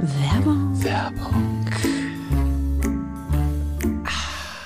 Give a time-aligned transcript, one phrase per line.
[0.00, 0.80] Werbung.
[0.80, 1.97] Werbung.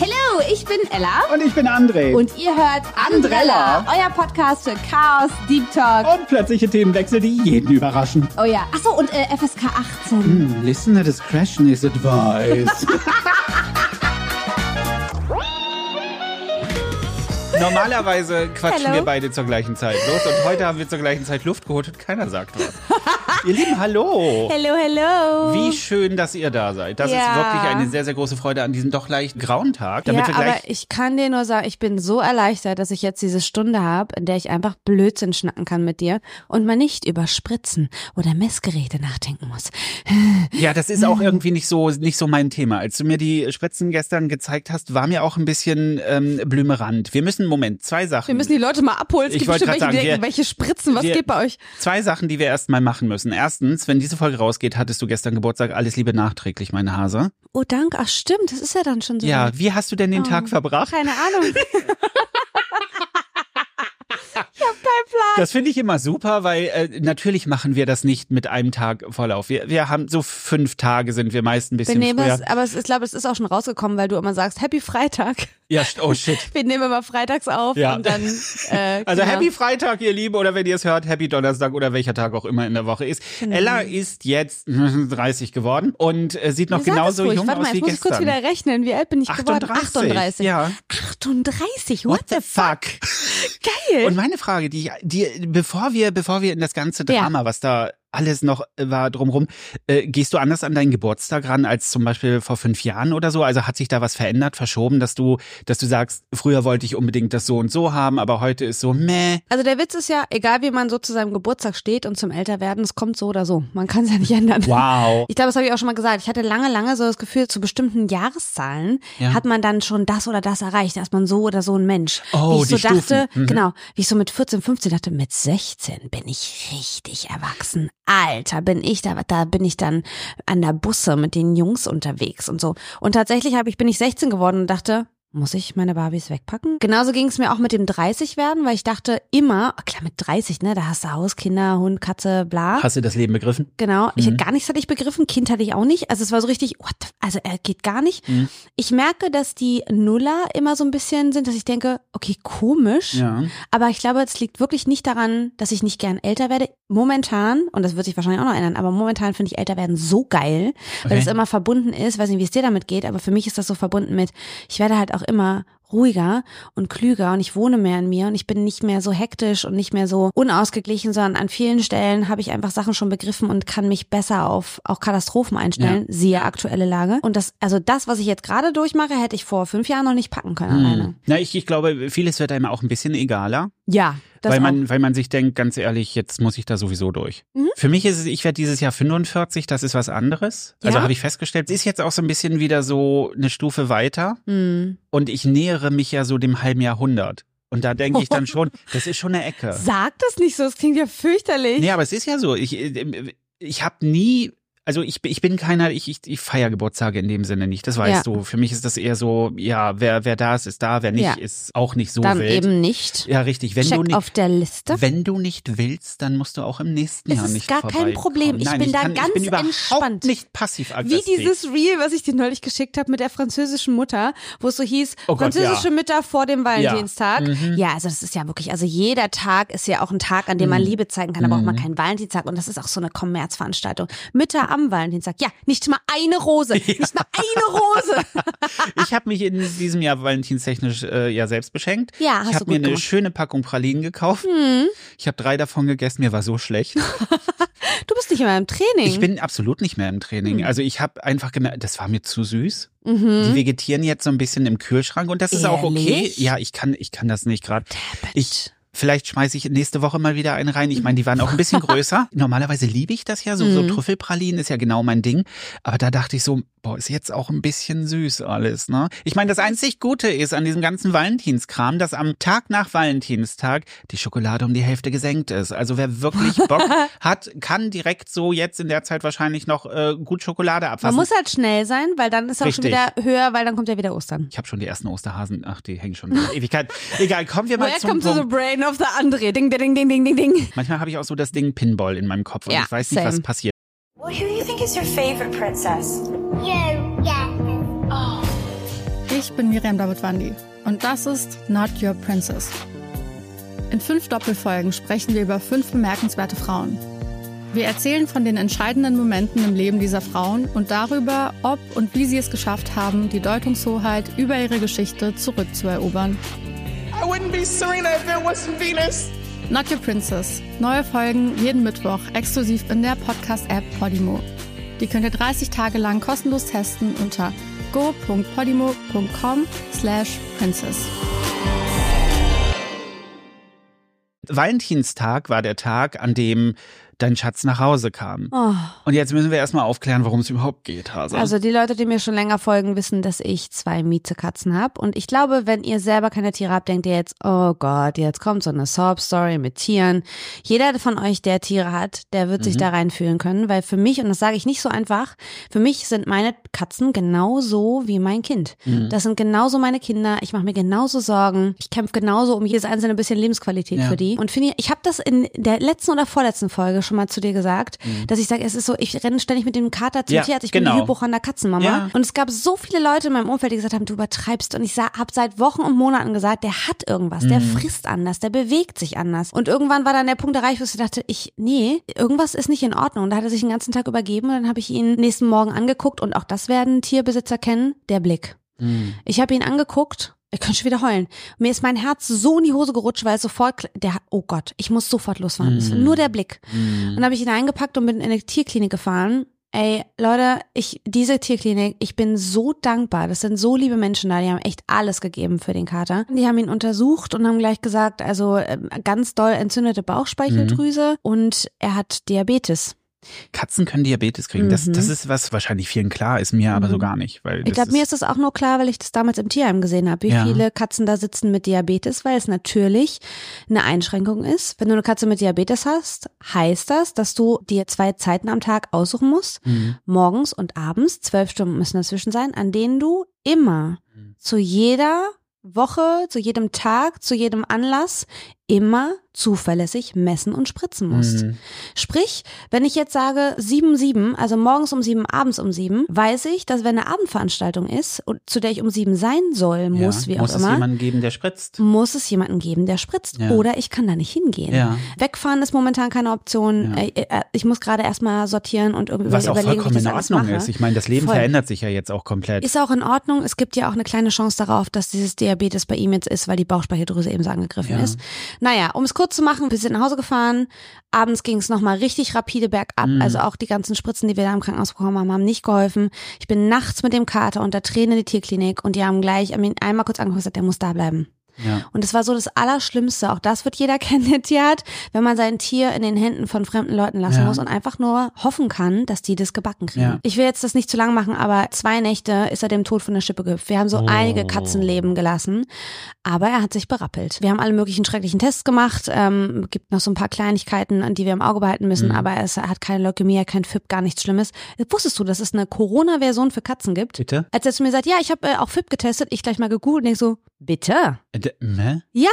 [0.00, 1.22] Hallo, ich bin Ella.
[1.32, 2.14] Und ich bin André.
[2.14, 6.12] Und ihr hört Andrella, euer Podcast für Chaos, Deep Talk.
[6.12, 8.26] Und plötzliche Themenwechsel, die jeden überraschen.
[8.36, 8.66] Oh ja.
[8.74, 9.64] Achso, und äh, FSK
[10.04, 10.64] 18.
[10.64, 12.86] Listener discretion is advised.
[17.60, 18.94] Normalerweise quatschen Hello.
[18.94, 21.88] wir beide zur gleichen Zeit los und heute haben wir zur gleichen Zeit Luft geholt
[21.88, 22.72] und keiner sagt was.
[23.44, 24.48] ihr Lieben, hallo.
[24.50, 25.54] Hello, hello.
[25.54, 27.00] Wie schön, dass ihr da seid.
[27.00, 27.18] Das Ja.
[27.18, 30.04] ist wirklich eine sehr, sehr große Freude an diesem doch leicht grauen Tag.
[30.04, 33.02] Damit ja, wir aber ich kann dir nur sagen, ich bin so erleichtert, dass ich
[33.02, 36.76] jetzt diese Stunde habe, in der ich einfach Blödsinn schnacken kann mit dir und mal
[36.76, 39.70] nicht über Spritzen oder Messgeräte nachdenken muss.
[40.52, 42.78] Ja, das ist auch irgendwie nicht so nicht so mein Thema.
[42.78, 47.12] Als du mir die Spritzen gestern gezeigt hast, war mir auch ein bisschen ähm, blümerant.
[47.14, 48.28] Wir müssen Moment zwei Sachen.
[48.28, 49.28] Wir müssen die Leute mal abholen.
[49.28, 51.58] Es Ich gibt bestimmt welche, sagen, wir- welche Spritzen, was wir- geht bei euch?
[51.78, 53.25] Zwei Sachen, die wir erstmal machen müssen.
[53.32, 55.72] Erstens, wenn diese Folge rausgeht, hattest du gestern Geburtstag.
[55.72, 57.30] Alles Liebe nachträglich, meine Hase.
[57.52, 57.98] Oh, danke.
[57.98, 58.52] Ach, stimmt.
[58.52, 59.26] Das ist ja dann schon so.
[59.26, 60.90] Ja, wie hast du denn den Tag verbracht?
[60.90, 61.50] Keine Ahnung.
[64.54, 65.34] ich hab keinen Plan.
[65.36, 69.04] Das finde ich immer super, weil äh, natürlich machen wir das nicht mit einem Tag
[69.10, 69.48] Vorlauf.
[69.48, 72.34] Wir, wir haben so fünf Tage sind wir meist ein Wir bisschen nehmen früher.
[72.34, 74.80] es, aber es, ich glaube, es ist auch schon rausgekommen, weil du immer sagst, Happy
[74.80, 75.36] Freitag.
[75.68, 76.38] Ja, oh shit.
[76.54, 77.96] Wir nehmen immer freitags auf Ja.
[77.96, 78.22] und dann.
[78.70, 79.34] Äh, Also genau.
[79.34, 82.44] Happy Freitag, ihr Lieben, oder wenn ihr es hört, Happy Donnerstag oder welcher Tag auch
[82.44, 83.20] immer in der Woche ist.
[83.40, 83.56] Genau.
[83.56, 87.78] Ella ist jetzt 30 geworden und äh, sieht noch genauso jung Warte aus mal, wie
[87.78, 88.36] jetzt muss ich kurz gestern.
[88.36, 88.84] wieder rechnen.
[88.84, 89.68] Wie alt bin ich geworden?
[89.70, 89.96] 38.
[90.12, 90.46] 38.
[90.46, 90.70] Ja.
[91.20, 92.84] 38, what, the fuck?
[92.84, 93.60] fuck?
[93.90, 94.06] Geil.
[94.06, 97.22] Und meine Frage, die, die, bevor wir, bevor wir in das ganze Ja.
[97.22, 99.46] Drama, was da alles noch äh, war drumrum,
[99.86, 103.30] äh, gehst du anders an deinen Geburtstag ran als zum Beispiel vor fünf Jahren oder
[103.30, 103.42] so?
[103.44, 106.96] Also hat sich da was verändert, verschoben, dass du, dass du sagst, früher wollte ich
[106.96, 109.38] unbedingt das so und so haben, aber heute ist so meh.
[109.48, 112.30] Also der Witz ist ja, egal wie man so zu seinem Geburtstag steht und zum
[112.30, 113.62] Älterwerden, es kommt so oder so.
[113.72, 114.66] Man kann es ja nicht ändern.
[114.66, 115.26] Wow.
[115.28, 116.22] Ich glaube, das habe ich auch schon mal gesagt.
[116.22, 119.32] Ich hatte lange, lange so das Gefühl, zu bestimmten Jahreszahlen Ja.
[119.34, 120.96] hat man dann schon das oder das erreicht.
[120.96, 122.22] Da ist man so oder so ein Mensch.
[122.32, 122.96] Oh, wie ich so die Stufen.
[122.96, 123.46] dachte, Mhm.
[123.46, 127.90] genau, wie ich so mit 14, 15 dachte, mit 16 bin ich richtig erwachsen.
[128.06, 130.02] Alter, bin ich da, da bin ich dann
[130.46, 132.74] an der Busse mit den Jungs unterwegs und so.
[133.00, 135.06] Und tatsächlich habe ich, bin ich 16 geworden und dachte,
[135.36, 136.78] muss ich meine Barbies wegpacken?
[136.80, 140.14] Genauso ging es mir auch mit dem 30 werden, weil ich dachte immer, klar, mit
[140.16, 142.82] 30, ne, da hast du Haus, Kinder, Hund, Katze, bla.
[142.82, 143.70] Hast du das Leben begriffen?
[143.76, 146.10] Genau, ich gar nichts hatte ich begriffen, Kind hatte ich auch nicht.
[146.10, 148.28] Also es war so richtig, what also er geht gar nicht.
[148.28, 148.48] Mhm.
[148.76, 153.14] Ich merke, dass die Nuller immer so ein bisschen sind, dass ich denke, okay, komisch.
[153.14, 153.42] Ja.
[153.70, 156.68] Aber ich glaube, es liegt wirklich nicht daran, dass ich nicht gern älter werde.
[156.88, 159.96] Momentan, und das wird sich wahrscheinlich auch noch ändern, aber momentan finde ich älter werden
[159.96, 160.72] so geil,
[161.02, 161.20] weil Okay.
[161.20, 162.18] es immer verbunden ist.
[162.18, 164.30] Weiß nicht, wie es dir damit geht, aber für mich ist das so verbunden mit,
[164.68, 166.42] ich werde halt auch immer ruhiger
[166.74, 169.64] und klüger und ich wohne mehr in mir und ich bin nicht mehr so hektisch
[169.64, 173.50] und nicht mehr so unausgeglichen, sondern an vielen Stellen habe ich einfach Sachen schon begriffen
[173.50, 177.18] und kann mich besser auf auch Katastrophen einstellen, siehe aktuelle Lage.
[177.22, 180.14] Und das, also das, was ich jetzt gerade durchmache, hätte ich vor fünf Jahren noch
[180.14, 181.04] nicht packen können alleine.
[181.04, 181.14] Hm.
[181.26, 183.70] Na, ich, ich glaube, vieles wird einem auch ein bisschen egaler.
[183.86, 184.62] Ja, das weil auch.
[184.62, 187.44] man, weil man sich denkt, ganz ehrlich, jetzt muss ich da sowieso durch.
[187.54, 187.68] Mhm.
[187.76, 190.74] Für mich ist es, ich werde dieses Jahr 45, das ist was anderes.
[190.82, 191.02] Also Ja.
[191.02, 194.36] habe ich festgestellt, es ist jetzt auch so ein bisschen wieder so eine Stufe weiter
[194.46, 194.98] Hm.
[195.10, 197.44] und ich nähere mich ja so dem halben Jahrhundert.
[197.70, 199.72] Und da denke ich dann schon, das ist schon eine Ecke.
[199.72, 201.80] Sag das nicht so, das klingt ja fürchterlich.
[201.80, 204.52] Nee, aber es ist ja so, ich, äh, ich habe nie,
[204.86, 207.98] also ich, ich bin keiner, ich, ich, ich feiere Geburtstage in dem Sinne nicht, das
[207.98, 208.32] weißt Ja.
[208.32, 208.42] du.
[208.44, 211.24] Für mich ist das eher so, ja, wer, wer da ist, ist da, wer nicht,
[211.24, 211.34] Ja.
[211.34, 212.50] ist auch nicht so Dann wild.
[212.52, 213.26] eben nicht.
[213.26, 213.76] Ja, richtig.
[213.76, 215.00] Wenn Check du nicht, auf der Liste.
[215.02, 217.82] Wenn du nicht willst, dann musst du auch im nächsten Es Jahr ist nicht gar
[217.82, 218.14] kein vorbeikommen.
[218.14, 218.56] Problem.
[218.58, 220.24] Ich Nein, bin da kann, ganz ich bin überhaupt entspannt.
[220.24, 221.24] nicht passiv Wie aggressiv.
[221.36, 224.84] dieses Reel, was ich dir neulich geschickt habe mit der französischen Mutter, wo es so
[224.84, 225.94] hieß, Oh Gott, französische ja.
[225.94, 227.42] Mütter vor dem Valentinstag.
[227.46, 227.74] Mhm.
[227.76, 227.94] Ja.
[227.94, 230.68] also das ist ja wirklich, also jeder Tag ist ja auch ein Tag, an dem
[230.68, 230.70] Mhm.
[230.76, 232.46] man Liebe zeigen kann, aber auch mal keinen Valentinstag.
[232.46, 234.06] Und das ist auch so eine Kommerzveranstaltung.
[234.32, 235.36] Mütter am Valentinstag.
[235.40, 236.74] Ja, nicht mal eine Rose.
[236.86, 238.26] Nicht mal eine Rose.
[239.04, 242.12] ich habe mich in diesem Jahr valentinstechnisch äh, ja selbst beschenkt.
[242.18, 243.02] Ja, hast ich habe mir eine gemacht.
[243.02, 244.44] schöne Packung Pralinen gekauft.
[244.44, 244.86] Hm.
[245.18, 246.96] Ich habe drei davon gegessen, mir war so schlecht.
[248.06, 249.06] Du bist nicht immer im Training.
[249.06, 250.58] Ich bin absolut nicht mehr im Training.
[250.58, 250.66] Hm.
[250.66, 252.90] Also ich habe einfach gemerkt, das war mir zu süß.
[253.04, 253.44] Mhm.
[253.48, 256.12] Die vegetieren jetzt so ein bisschen im Kühlschrank und das ist auch okay.
[256.12, 256.38] Ehrlich?
[256.38, 257.86] Ja, ich kann, ich kann das nicht gerade.
[258.34, 260.90] Ich Vielleicht schmeiße ich nächste Woche mal wieder einen rein.
[260.90, 262.28] Ich meine, die waren auch ein bisschen größer.
[262.32, 263.56] Normalerweise liebe ich das ja.
[263.56, 263.88] So, so Mhm.
[263.88, 265.44] Trüffelpralinen ist ja genau mein Ding.
[265.82, 269.08] Aber da dachte ich so, boah, ist jetzt auch ein bisschen süß alles, ne?
[269.24, 273.82] Ich meine, das einzig Gute ist an diesem ganzen Valentinskram, dass am Tag nach Valentinstag
[274.12, 275.72] die Schokolade um die Hälfte gesenkt ist.
[275.72, 276.82] Also wer wirklich Bock
[277.20, 281.16] hat, kann direkt so jetzt in der Zeit wahrscheinlich noch äh, gut Schokolade Man abfassen.
[281.16, 282.92] muss halt schnell sein, weil dann ist auch schon Richtig.
[282.92, 284.46] wieder höher, weil dann kommt ja wieder Ostern.
[284.50, 285.64] ich habe schon die ersten Osterhasen.
[285.66, 286.92] Ach, die hängen schon Ewigkeit.
[287.18, 288.54] Egal, kommen wir mal zum Welcome to the Punkt.
[288.54, 289.52] brain of the André.
[289.52, 290.68] Ding, ding, ding, ding, ding, ding.
[290.74, 293.10] Manchmal habe ich auch so das Ding Pinball in meinem Kopf und Ja, ich weiß
[293.12, 293.42] nicht, was same.
[293.42, 293.72] passiert.
[294.18, 296.28] Well, who do you think is your favorite princess?
[296.62, 297.46] You, yeah.
[299.38, 300.52] Ich bin Miriam Davidwandi
[300.84, 302.70] und das ist Not Your Princess.
[303.90, 306.98] In fünf Doppelfolgen sprechen wir über fünf bemerkenswerte Frauen.
[307.74, 312.24] Wir erzählen von den entscheidenden Momenten im Leben dieser Frauen und darüber, ob und wie
[312.24, 316.38] sie es geschafft haben, die Deutungshoheit über ihre Geschichte zurückzuerobern.
[317.20, 319.30] I wouldn't be Serena if there wasn't Venus.
[319.70, 320.60] Not Your Princess.
[320.80, 324.40] Neue Folgen jeden Mittwoch exklusiv in der Podcast-App Podimo.
[325.00, 327.52] Die könnt ihr 30 Tage lang kostenlos testen unter
[327.92, 331.06] go.podimo.com slash princess.
[334.48, 336.74] Valentinstag war der Tag, an dem
[337.18, 338.48] dein Schatz nach Hause kam.
[338.52, 338.72] Oh.
[339.04, 341.36] Und jetzt müssen wir erstmal aufklären, worum es überhaupt geht, Hase.
[341.38, 345.00] Also die Leute, die mir schon länger folgen, wissen, dass ich zwei Miezekatzen habe.
[345.00, 348.40] Und ich glaube, wenn ihr selber keine Tiere habt, denkt ihr jetzt, oh Gott, jetzt
[348.40, 350.22] kommt so eine Sob-Story mit Tieren.
[350.62, 352.64] Jeder von euch, der Tiere hat, der wird Mhm.
[352.64, 353.68] sich da reinfühlen können.
[353.68, 355.36] Weil für mich, und das sage ich nicht so einfach,
[355.70, 358.76] für mich sind meine Katzen genauso wie mein Kind.
[358.84, 359.08] Mhm.
[359.08, 360.38] Das sind genauso meine Kinder.
[360.42, 361.74] Ich mache mir genauso Sorgen.
[361.78, 364.08] Ich kämpfe genauso um jedes einzelne bisschen Lebensqualität Ja.
[364.08, 364.36] für die.
[364.38, 367.52] Und finde, ich habe das in der letzten oder vorletzten Folge schon mal zu dir
[367.52, 368.26] gesagt, Mhm.
[368.26, 370.64] dass ich sage, es ist so, ich renne ständig mit dem Kater zum Ja, Tierarzt.
[370.64, 370.96] Ich bin genau.
[370.96, 371.84] die Hypochonder Katzenmama.
[371.84, 372.10] Ja.
[372.12, 374.74] Und es gab so viele Leute in meinem Umfeld, die gesagt haben, du übertreibst.
[374.74, 377.72] Und ich habe seit Wochen und Monaten gesagt, der hat irgendwas, der Mhm.
[377.78, 379.52] frisst anders, der bewegt sich anders.
[379.52, 382.82] Und irgendwann war dann der Punkt erreicht, wo ich dachte, ich, nee, irgendwas ist nicht
[382.82, 383.24] in Ordnung.
[383.24, 385.46] Und da hat er sich den ganzen Tag übergeben und dann habe ich ihn nächsten
[385.46, 388.56] Morgen angeguckt und auch das werden Tierbesitzer kennen, der Blick.
[388.78, 389.14] Mhm.
[389.24, 390.34] Ich habe ihn angeguckt.
[390.50, 391.26] Ich könnte schon wieder heulen.
[391.58, 394.74] Mir ist mein Herz so in die Hose gerutscht, weil es sofort, der, oh Gott,
[394.76, 395.90] ich muss sofort losfahren.
[395.90, 396.60] War Nur der Blick.
[396.72, 397.08] Mhm.
[397.08, 399.46] Und dann habe ich ihn eingepackt und bin in eine Tierklinik gefahren.
[399.72, 403.28] Ey, Leute, ich, diese Tierklinik, ich bin so dankbar.
[403.28, 406.24] Das sind so liebe Menschen da, die haben echt alles gegeben für den Kater.
[406.30, 411.68] Die haben ihn untersucht und haben gleich gesagt, also ähm, ganz doll entzündete Bauchspeicheldrüse und
[411.78, 412.96] er hat Diabetes.
[413.52, 414.68] Katzen können Diabetes kriegen.
[414.68, 414.92] Das, Mhm.
[414.94, 417.44] das ist was wahrscheinlich vielen klar ist, mir aber so gar nicht.
[417.44, 419.38] Weil Ich das glaube, mir ist, ist das auch nur klar, weil ich das damals
[419.38, 420.44] im Tierheim gesehen habe, wie Ja.
[420.44, 423.18] viele Katzen da sitzen mit Diabetes, weil es natürlich
[423.68, 424.80] eine Einschränkung ist.
[424.80, 428.60] Wenn du eine Katze mit Diabetes hast, heißt das, dass du dir zwei Zeiten am
[428.60, 429.96] Tag aussuchen musst, Mhm.
[430.04, 433.98] morgens und abends, zwölf Stunden müssen dazwischen sein, an denen du immer
[434.38, 435.28] zu jeder
[435.62, 438.26] Woche, zu jedem Tag, zu jedem Anlass
[438.68, 441.44] immer zuverlässig messen und spritzen musst.
[441.44, 441.56] Mhm.
[441.94, 446.46] Sprich, wenn ich jetzt sage 7, 7, also morgens um 7, abends um 7, weiß
[446.46, 450.34] ich, dass wenn eine Abendveranstaltung ist, zu der ich um 7 sein soll, muss, ja,
[450.34, 451.78] wie muss auch es immer, jemanden geben, der spritzt.
[451.78, 453.38] muss es jemanden geben, der spritzt.
[453.38, 453.50] Ja.
[453.50, 454.74] Oder ich kann da nicht hingehen.
[454.74, 454.96] Ja.
[455.18, 456.94] Wegfahren ist momentan keine Option.
[456.96, 457.02] Ja.
[457.02, 460.48] Äh, äh, Ich muss gerade erstmal sortieren und irgendwie Was auch überlegen, vollkommen in Ordnung
[460.48, 460.68] ist.
[460.68, 461.34] Ich meine, das Leben Voll.
[461.34, 462.64] verändert sich ja jetzt auch komplett.
[462.64, 463.42] Ist auch in Ordnung.
[463.42, 466.48] Es gibt ja auch eine kleine Chance darauf, dass dieses Diabetes bei ihm jetzt ist,
[466.48, 468.18] weil die Bauchspeicheldrüse eben so angegriffen ist.
[468.60, 470.66] Naja, um es kurz zu machen, wir sind nach Hause gefahren.
[471.10, 473.06] Abends ging es nochmal richtig rapide bergab.
[473.06, 473.22] Mhm.
[473.22, 476.10] Also auch die ganzen Spritzen, die wir da im Krankenhaus bekommen haben, haben nicht geholfen.
[476.40, 479.54] Ich bin nachts mit dem Kater unter Tränen in die Tierklinik und die haben gleich
[479.54, 481.28] einmal kurz angeguckt und gesagt, der muss da bleiben.
[481.64, 481.82] Ja.
[481.92, 483.32] Und es war so das Allerschlimmste.
[483.32, 486.46] Auch das wird jeder kennen, der Tier hat, wenn man sein Tier in den Händen
[486.46, 487.44] von fremden Leuten lassen Ja.
[487.46, 490.04] muss und einfach nur hoffen kann, dass die das gebacken kriegen.
[490.04, 490.18] Ja.
[490.22, 493.02] Ich will jetzt das nicht zu lang machen, aber zwei Nächte ist er dem Tod
[493.02, 493.68] von der Schippe gehüpft.
[493.68, 494.06] Wir haben so Oh.
[494.08, 495.66] einige Katzenleben gelassen,
[496.22, 497.38] aber er hat sich berappelt.
[497.40, 499.08] Wir haben alle möglichen schrecklichen Tests gemacht.
[499.10, 502.14] Ähm, gibt noch so ein paar Kleinigkeiten, an die wir im Auge behalten müssen, Mhm.
[502.16, 504.50] aber es er hat keine Leukämie, kein FIP, gar nichts Schlimmes.
[504.90, 507.18] Wusstest du, dass es eine Corona-Version für Katzen gibt?
[507.18, 507.46] Bitte?
[507.52, 509.68] Als er zu mir sagt, ja, ich habe äh, auch FIP getestet, ich gleich mal
[509.68, 511.18] gegoogelt und denk so, bitte?
[511.32, 512.02] Äh, d- ne?
[512.12, 512.30] Ja,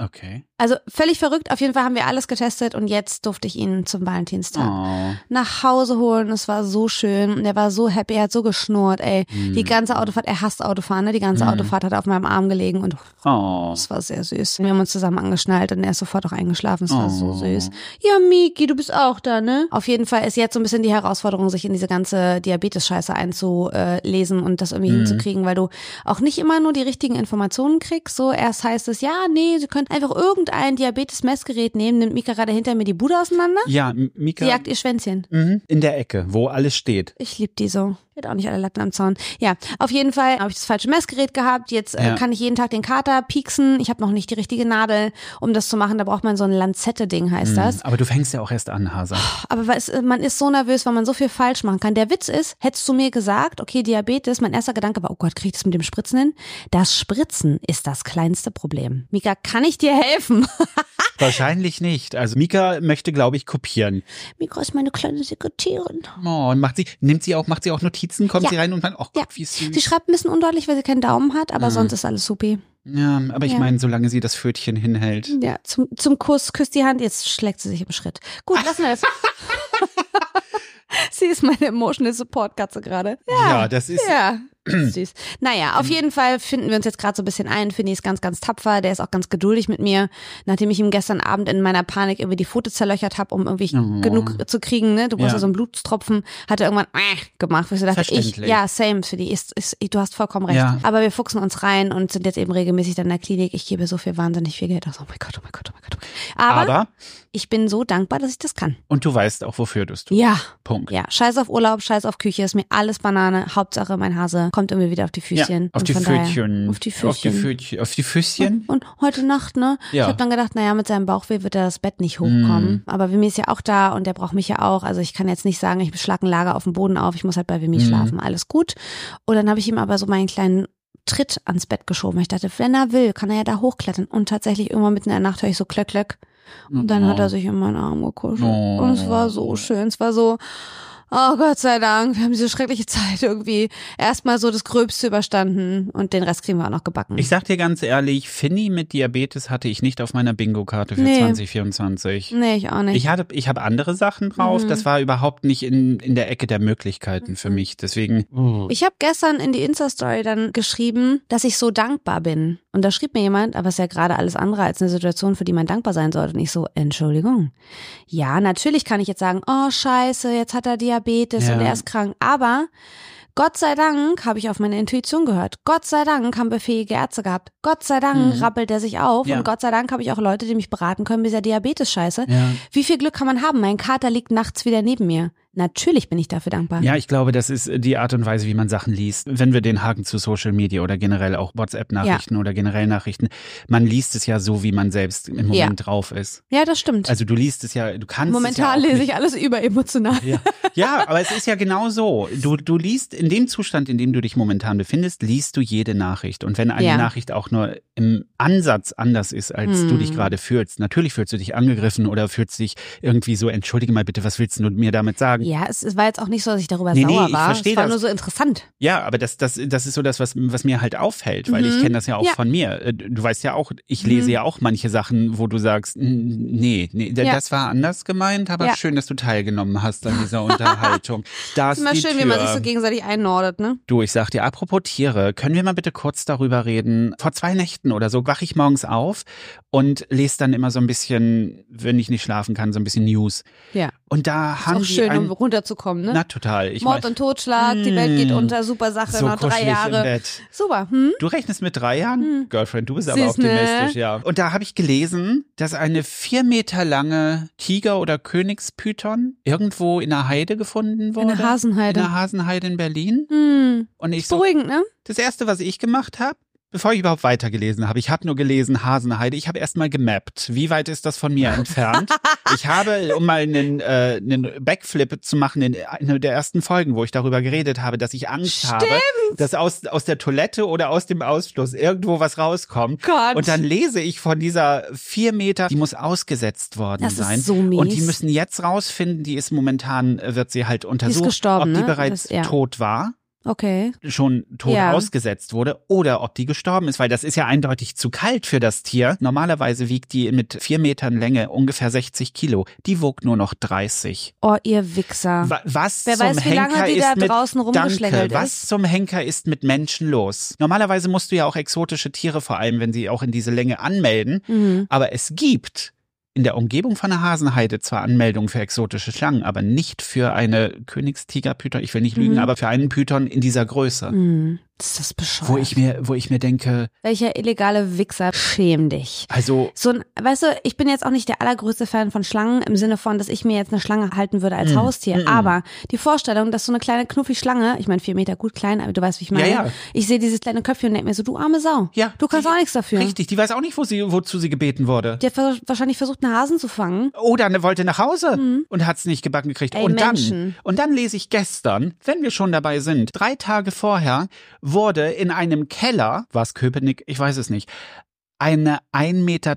[0.00, 0.44] Okay.
[0.58, 1.50] Also völlig verrückt.
[1.50, 5.14] Auf jeden Fall haben wir alles getestet und jetzt durfte ich ihn zum Valentinstag Oh.
[5.28, 6.30] nach Hause holen.
[6.30, 8.14] Es war so schön und er war so happy.
[8.14, 9.24] Er hat so geschnurrt, ey.
[9.32, 11.12] Die ganze Autofahrt, er hasst Autofahren, ne?
[11.12, 11.50] Die ganze Mhm.
[11.50, 13.70] Autofahrt hat er auf meinem Arm gelegen und Oh.
[13.72, 14.58] es war sehr süß.
[14.58, 16.84] Wir haben uns zusammen angeschnallt und er ist sofort auch eingeschlafen.
[16.84, 17.32] Es war so Oh.
[17.34, 17.70] süß.
[18.02, 19.66] Ja, Miki, du bist auch da, ne?
[19.70, 23.14] Auf jeden Fall ist jetzt so ein bisschen die Herausforderung, sich in diese ganze Diabetes-Scheiße
[23.14, 24.96] einzulesen und das irgendwie Mhm.
[25.06, 25.68] hinzukriegen, weil du
[26.04, 28.16] auch nicht immer nur die richtigen Informationen kriegst.
[28.16, 30.10] So erst heißt es, ja, nee, sie können einfach
[30.48, 33.60] irgendein Diabetes-Messgerät nehmen, nimmt Mika gerade hinter mir die Bude auseinander.
[33.66, 34.44] Ja, M- Mika.
[34.44, 35.26] Sie jagt ihr Schwänzchen.
[35.30, 35.62] Mhm.
[35.68, 37.14] In der Ecke, wo alles steht.
[37.18, 37.96] Ich lieb die so.
[38.18, 39.14] Hat auch nicht alle Latten am Zaun.
[39.38, 41.70] Ja, auf jeden Fall habe ich das falsche Messgerät gehabt.
[41.70, 42.14] Jetzt äh, Ja.
[42.16, 43.78] kann ich jeden Tag den Kater pieksen.
[43.78, 45.98] Ich habe noch nicht die richtige Nadel, um das zu machen.
[45.98, 47.82] Da braucht man so ein Lanzette-Ding, heißt das.
[47.84, 49.16] Aber du fängst ja auch erst an, Hase.
[49.48, 51.94] Aber was, man ist so nervös, weil man so viel falsch machen kann.
[51.94, 55.36] Der Witz ist, hättest du mir gesagt, okay, Diabetes, mein erster Gedanke war, oh Gott,
[55.36, 56.34] krieg ich das mit dem Spritzen hin?
[56.72, 59.06] Das Spritzen ist das kleinste Problem.
[59.12, 60.44] Mika, kann ich dir helfen?
[61.18, 62.14] Wahrscheinlich nicht.
[62.16, 64.02] Also Mika möchte, glaube ich, kopieren.
[64.38, 66.00] Mika ist meine kleine Sekretärin.
[66.24, 67.98] Oh, und macht sie, nimmt sie auch, macht sie auch Notizen,
[68.28, 68.50] kommt Ja.
[68.50, 69.70] sie rein und dann, oh Gott, Ja, wie süß.
[69.74, 72.58] sie schreibt ein bisschen undeutlich, weil sie keinen Daumen hat, aber sonst ist alles supi.
[72.84, 73.58] ja, aber ich Ja.
[73.58, 75.28] meine, solange sie das Pfötchen hinhält.
[75.42, 78.20] Ja, zum, zum Kuss, küsst die Hand, jetzt schlägt sie sich im Schritt.
[78.46, 79.02] Gut, lassen wir das.
[81.10, 83.18] sie ist meine emotional Support Katze gerade.
[83.28, 84.38] Ja, das ist, Ja,
[84.92, 85.12] süß.
[85.40, 87.70] Naja, auf jeden Fall finden wir uns jetzt gerade so ein bisschen ein.
[87.70, 88.80] Finny ist ganz, ganz tapfer.
[88.80, 90.08] Der ist auch ganz geduldig mit mir.
[90.46, 93.68] Nachdem ich ihm gestern Abend in meiner Panik irgendwie die Pfote zerlöchert habe, um irgendwie
[93.76, 94.00] Oh.
[94.00, 95.08] genug zu kriegen, ne?
[95.08, 95.34] Du brauchst ja.
[95.34, 95.38] Ja.
[95.40, 97.66] so einen Blutstropfen, hat er irgendwann äh, gemacht.
[97.70, 99.30] Wo ich so dachte, ich, ja, same für die.
[99.30, 100.56] Ist, ist, du hast vollkommen recht.
[100.56, 100.78] Ja.
[100.82, 103.54] Aber wir fuchsen uns rein und sind jetzt eben regelmäßig dann in der Klinik.
[103.54, 104.96] Ich gebe so viel wahnsinnig viel Geld aus.
[105.00, 105.96] Oh mein Gott, oh mein Gott, oh mein Gott.
[105.96, 106.64] Oh mein Gott.
[106.66, 106.88] Aber, aber,
[107.32, 108.76] ich bin so dankbar, dass ich das kann.
[108.88, 110.18] und du weißt auch, wofür du es tust.
[110.18, 110.40] Ja.
[110.64, 110.90] Punkt.
[110.90, 113.46] Ja, scheiß auf Urlaub, scheiß auf Küche, ist mir alles Banane.
[113.54, 115.62] Hauptsache, mein Hase kommt irgendwie wieder auf die Füßchen.
[115.62, 116.68] Ja, auf Und die Pfötchen.
[116.68, 117.78] Auf die Auf die Füßchen.
[117.78, 118.64] Auf die Füßchen.
[118.66, 119.78] Und heute Nacht, ne?
[119.92, 120.02] Ja.
[120.02, 122.82] Ich habe dann gedacht, naja, mit seinem Bauchweh wird er das Bett nicht hochkommen.
[122.86, 124.82] Aber Vimy ist ja auch da und der braucht mich ja auch.
[124.82, 127.22] Also ich kann jetzt nicht sagen, ich schlage ein Lager auf dem Boden auf, ich
[127.22, 128.18] muss halt bei Vimy schlafen.
[128.18, 128.74] Alles gut.
[129.26, 130.66] Und dann habe ich ihm aber so meinen kleinen
[131.06, 132.18] Tritt ans Bett geschoben.
[132.18, 134.06] Ich dachte, wenn er will, kann er ja da hochklettern.
[134.06, 136.18] Und tatsächlich irgendwann mitten in der Nacht höre ich so klöck, klöck.
[136.68, 138.42] Und dann hat er sich in meinen Arm gekuschelt.
[138.42, 138.78] Oh.
[138.82, 139.86] Und es war so schön.
[139.86, 140.38] Es war so,
[141.10, 145.90] oh Gott sei Dank, wir haben diese schreckliche Zeit irgendwie erstmal so das Gröbste überstanden
[145.90, 147.18] und den Rest kriegen wir auch noch gebacken.
[147.18, 151.00] Ich sag dir ganz ehrlich, Finny mit Diabetes hatte ich nicht auf meiner Bingo-Karte für
[151.02, 151.18] Nee.
[151.18, 152.32] 2024.
[152.32, 152.96] nee, ich auch nicht.
[152.96, 154.64] Ich hatte, ich habe andere Sachen drauf.
[154.64, 154.68] Mhm.
[154.68, 157.76] Das war überhaupt nicht in, in der Ecke der Möglichkeiten für mich.
[157.76, 158.26] Deswegen,
[158.70, 162.58] Ich habe gestern in die Insta-Story dann geschrieben, dass ich so dankbar bin.
[162.78, 165.34] Und da schrieb mir jemand, aber es ist ja gerade alles andere als eine Situation,
[165.34, 166.34] für die man dankbar sein sollte.
[166.34, 167.50] Und ich so, Entschuldigung.
[168.06, 171.54] Ja, natürlich kann ich jetzt sagen, oh scheiße, jetzt hat er Diabetes Ja.
[171.54, 172.14] und er ist krank.
[172.20, 172.66] Aber
[173.34, 175.56] Gott sei Dank habe ich auf meine Intuition gehört.
[175.64, 177.50] Gott sei Dank haben wir fähige Ärzte gehabt.
[177.62, 178.42] Gott sei Dank Mhm.
[178.42, 179.26] rappelt er sich auf.
[179.26, 179.38] Ja.
[179.38, 182.26] Und Gott sei Dank habe ich auch Leute, die mich beraten können mit dieser Diabetes-Scheiße.
[182.28, 182.50] ja.
[182.72, 183.60] Wie viel Glück kann man haben?
[183.60, 185.30] Mein Kater liegt nachts wieder neben mir.
[185.58, 186.82] Natürlich bin ich dafür dankbar.
[186.82, 189.26] Ja, ich glaube, das ist die Art und Weise, wie man Sachen liest.
[189.28, 193.28] Wenn wir den Haken zu Social Media oder generell auch WhatsApp-Nachrichten oder generell Nachrichten,
[193.68, 195.68] man liest es ja so, wie man selbst im Moment Ja.
[195.84, 196.44] drauf ist.
[196.50, 197.10] Ja, das stimmt.
[197.10, 200.16] Also du liest es ja, du kannst Momentan es ja lese ich alles überemotional.
[200.24, 200.40] Ja.
[200.74, 202.28] ja, aber es ist ja genau so.
[202.40, 205.94] Du, du liest in dem Zustand, in dem du dich momentan befindest, liest du jede
[205.94, 206.44] Nachricht.
[206.44, 206.96] Und wenn eine Ja.
[206.96, 209.98] Nachricht auch nur im Ansatz anders ist, als du Hm.
[209.98, 214.04] dich gerade fühlst, natürlich fühlst du dich angegriffen oder fühlst dich irgendwie so, entschuldige mal
[214.04, 215.42] bitte, was willst du mir damit sagen?
[215.48, 217.32] Ja, es, es war jetzt auch nicht so, dass ich darüber Nee, nee, sauer ich
[217.32, 217.44] war.
[217.46, 217.90] verstehe es war das.
[217.92, 218.64] nur so interessant.
[218.78, 221.78] Ja, aber das, das, das ist so das, was, was mir halt auffällt, weil ich
[221.80, 222.26] kenne das ja auch Mhm.
[222.26, 222.34] Ja.
[222.34, 222.82] von mir.
[222.82, 226.36] Äh, Du weißt ja auch, ich lese ja auch manche Sachen, wo du sagst, "N-
[226.52, 227.34] nee, nee, Ja.
[227.34, 228.76] das war anders gemeint, aber Ja.
[228.76, 231.24] schön, dass du teilgenommen hast an dieser Unterhaltung.
[231.54, 232.20] Da ist Immer schön, Tür.
[232.20, 233.78] wie man sich so gegenseitig einnordet, ne?
[233.86, 237.14] Du, ich sag dir, apropos Tiere, können wir mal bitte kurz darüber reden?
[237.18, 239.22] Vor zwei Nächten oder so wache ich morgens auf
[239.70, 243.04] und lese dann immer so ein bisschen, wenn ich nicht schlafen kann, so ein bisschen
[243.06, 243.42] News.
[243.72, 243.88] Ja.
[244.10, 246.12] Und da haben die ein, runterzukommen, ne?
[246.14, 246.72] na total.
[246.72, 250.20] Ich Mord mein, und Totschlag, die Welt geht unter, super Sache, so noch drei Jahre.
[250.50, 251.12] Super, hm?
[251.18, 252.46] Du rechnest mit drei Jahren?
[252.48, 253.50] Girlfriend, du bist aber Süß, ne?
[253.50, 254.16] optimistisch, ja.
[254.16, 260.10] Und da habe ich gelesen, dass eine vier Meter lange Tiger- oder Königspython irgendwo in
[260.10, 261.36] der Heide gefunden wurde.
[261.36, 262.00] der Hasenheide.
[262.00, 263.26] In der Hasenheide in Berlin.
[263.28, 263.88] Hm.
[263.96, 264.82] Und ich so, Beruhigend, ne?
[265.04, 266.36] das erste, was ich gemacht habe,
[266.70, 270.54] bevor ich überhaupt weitergelesen habe, ich habe nur gelesen Hasenheide, ich habe erstmal gemappt.
[270.54, 272.10] Wie weit ist das von mir entfernt?
[272.54, 276.94] Ich habe, um mal einen, äh, einen Backflip zu machen, in einer der ersten Folgen,
[276.94, 278.86] wo ich darüber geredet habe, dass ich Angst habe,
[279.36, 283.02] dass aus, aus der Toilette oder aus dem Ausschluss irgendwo was rauskommt.
[283.02, 283.36] Gott.
[283.36, 287.38] Und dann lese ich von dieser vier Meter, die muss ausgesetzt worden Das ist sein.
[287.42, 287.78] so mies.
[287.78, 291.70] Und die müssen jetzt rausfinden, die ist momentan, äh, wird sie halt untersucht, ob die
[291.72, 291.82] ne?
[291.82, 292.42] bereits Das- ja.
[292.44, 293.12] tot war
[293.44, 293.92] Okay.
[294.02, 294.92] schon tot Ja.
[294.92, 298.60] ausgesetzt wurde oder ob die gestorben ist, weil das ist ja eindeutig zu kalt für
[298.60, 299.16] das Tier.
[299.20, 302.66] Normalerweise wiegt die mit vier Metern Länge ungefähr 60 Kilo.
[302.86, 304.34] Die wog nur noch 30.
[304.42, 305.48] Oh, ihr Wichser.
[305.48, 308.34] Wa- Was Wer zum weiß, wie lange Henker die ist da mit, draußen rumgeschlängelt danke,
[308.34, 308.68] was ist.
[308.68, 310.54] zum Henker ist mit Menschen los?
[310.58, 313.78] Normalerweise musst du ja auch exotische Tiere, vor allem wenn sie auch in diese Länge
[313.80, 314.86] anmelden, Mhm.
[314.88, 315.92] aber es gibt
[316.38, 320.70] in der Umgebung von der Hasenheide zwar Anmeldungen für exotische Schlangen, aber nicht für eine
[320.86, 322.38] Königstigerpython, ich will nicht lügen, Mhm.
[322.38, 324.12] aber für einen Python in dieser Größe.
[324.78, 325.50] Das ist bescheuert.
[325.50, 329.26] Wo ich mir, wo ich mir denke, Welcher illegale Wichser, schäm dich.
[329.28, 332.62] also So ein, weißt du, ich bin jetzt auch nicht der allergrößte Fan von Schlangen
[332.62, 335.26] im Sinne von, dass ich mir jetzt eine Schlange halten würde Mm, als Haustier.
[335.28, 338.80] Aber die Vorstellung, dass so eine kleine knuffi Schlange, ich meine vier Meter gut klein,
[338.80, 339.48] aber du weißt, wie ich meine.
[339.50, 339.72] Ja, ja.
[339.94, 341.90] Ich sehe dieses kleine Köpfchen und denke mir so, du arme Sau.
[341.94, 343.00] ja, Du kannst die- auch nichts dafür.
[343.00, 345.18] Richtig, die weiß auch nicht, wo sie, wozu sie gebeten wurde.
[345.20, 347.10] Die hat wahrscheinlich versucht, einen Hasen zu fangen.
[347.20, 349.74] Oder eine wollte nach Hause und hat's nicht gebacken gekriegt.
[349.74, 349.80] Mhm.
[349.80, 350.30] Ey, und Menschen.
[350.30, 354.28] dann, und dann lese ich gestern, wenn wir schon dabei sind, drei Tage vorher
[354.72, 357.70] wurde in einem Keller, was Köpenick, ich weiß es nicht,
[358.38, 359.56] eine 1,20 Meter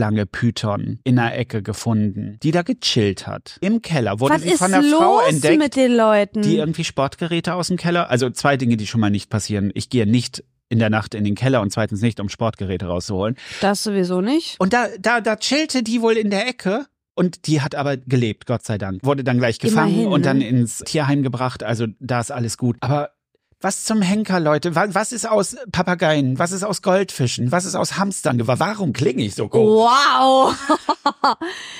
[0.00, 3.58] lange Python in der Ecke gefunden, die da gechillt hat.
[3.60, 5.58] Im Keller wurde Was sie von einer Frau entdeckt.
[5.58, 6.42] mit den Leuten?
[6.42, 8.10] die irgendwie Sportgeräte aus dem Keller.
[8.10, 9.70] Also zwei Dinge, die schon mal nicht passieren.
[9.74, 13.36] Ich gehe nicht in der Nacht in den Keller und zweitens nicht, um Sportgeräte rauszuholen.
[13.60, 14.58] das sowieso nicht.
[14.58, 16.86] Und da, da, da chillte die wohl in der Ecke.
[17.14, 19.04] Und die hat aber gelebt, Gott sei Dank.
[19.04, 20.48] Wurde dann gleich gefangen Immerhin, und dann ne?
[20.48, 21.62] ins Tierheim gebracht.
[21.62, 22.78] Also da ist alles gut.
[22.80, 23.10] Aber
[23.62, 24.74] was zum Henker, Leute?
[24.74, 26.38] Was, ist aus Papageien?
[26.38, 27.52] Was ist aus Goldfischen?
[27.52, 28.40] Was ist aus Hamstern?
[28.46, 29.88] Warum klinge ich so komisch?
[29.88, 30.54] Wow.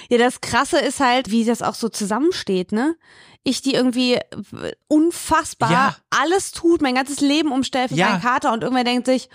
[0.09, 2.97] ja, das Krasse ist halt, wie das auch so zusammensteht, ne?
[3.45, 4.21] Ich die irgendwie
[4.89, 5.97] unfassbar Ja.
[6.11, 8.11] alles tut, mein ganzes Leben umstellt für Ja.
[8.11, 9.29] meinen Kater und irgendwer denkt sich,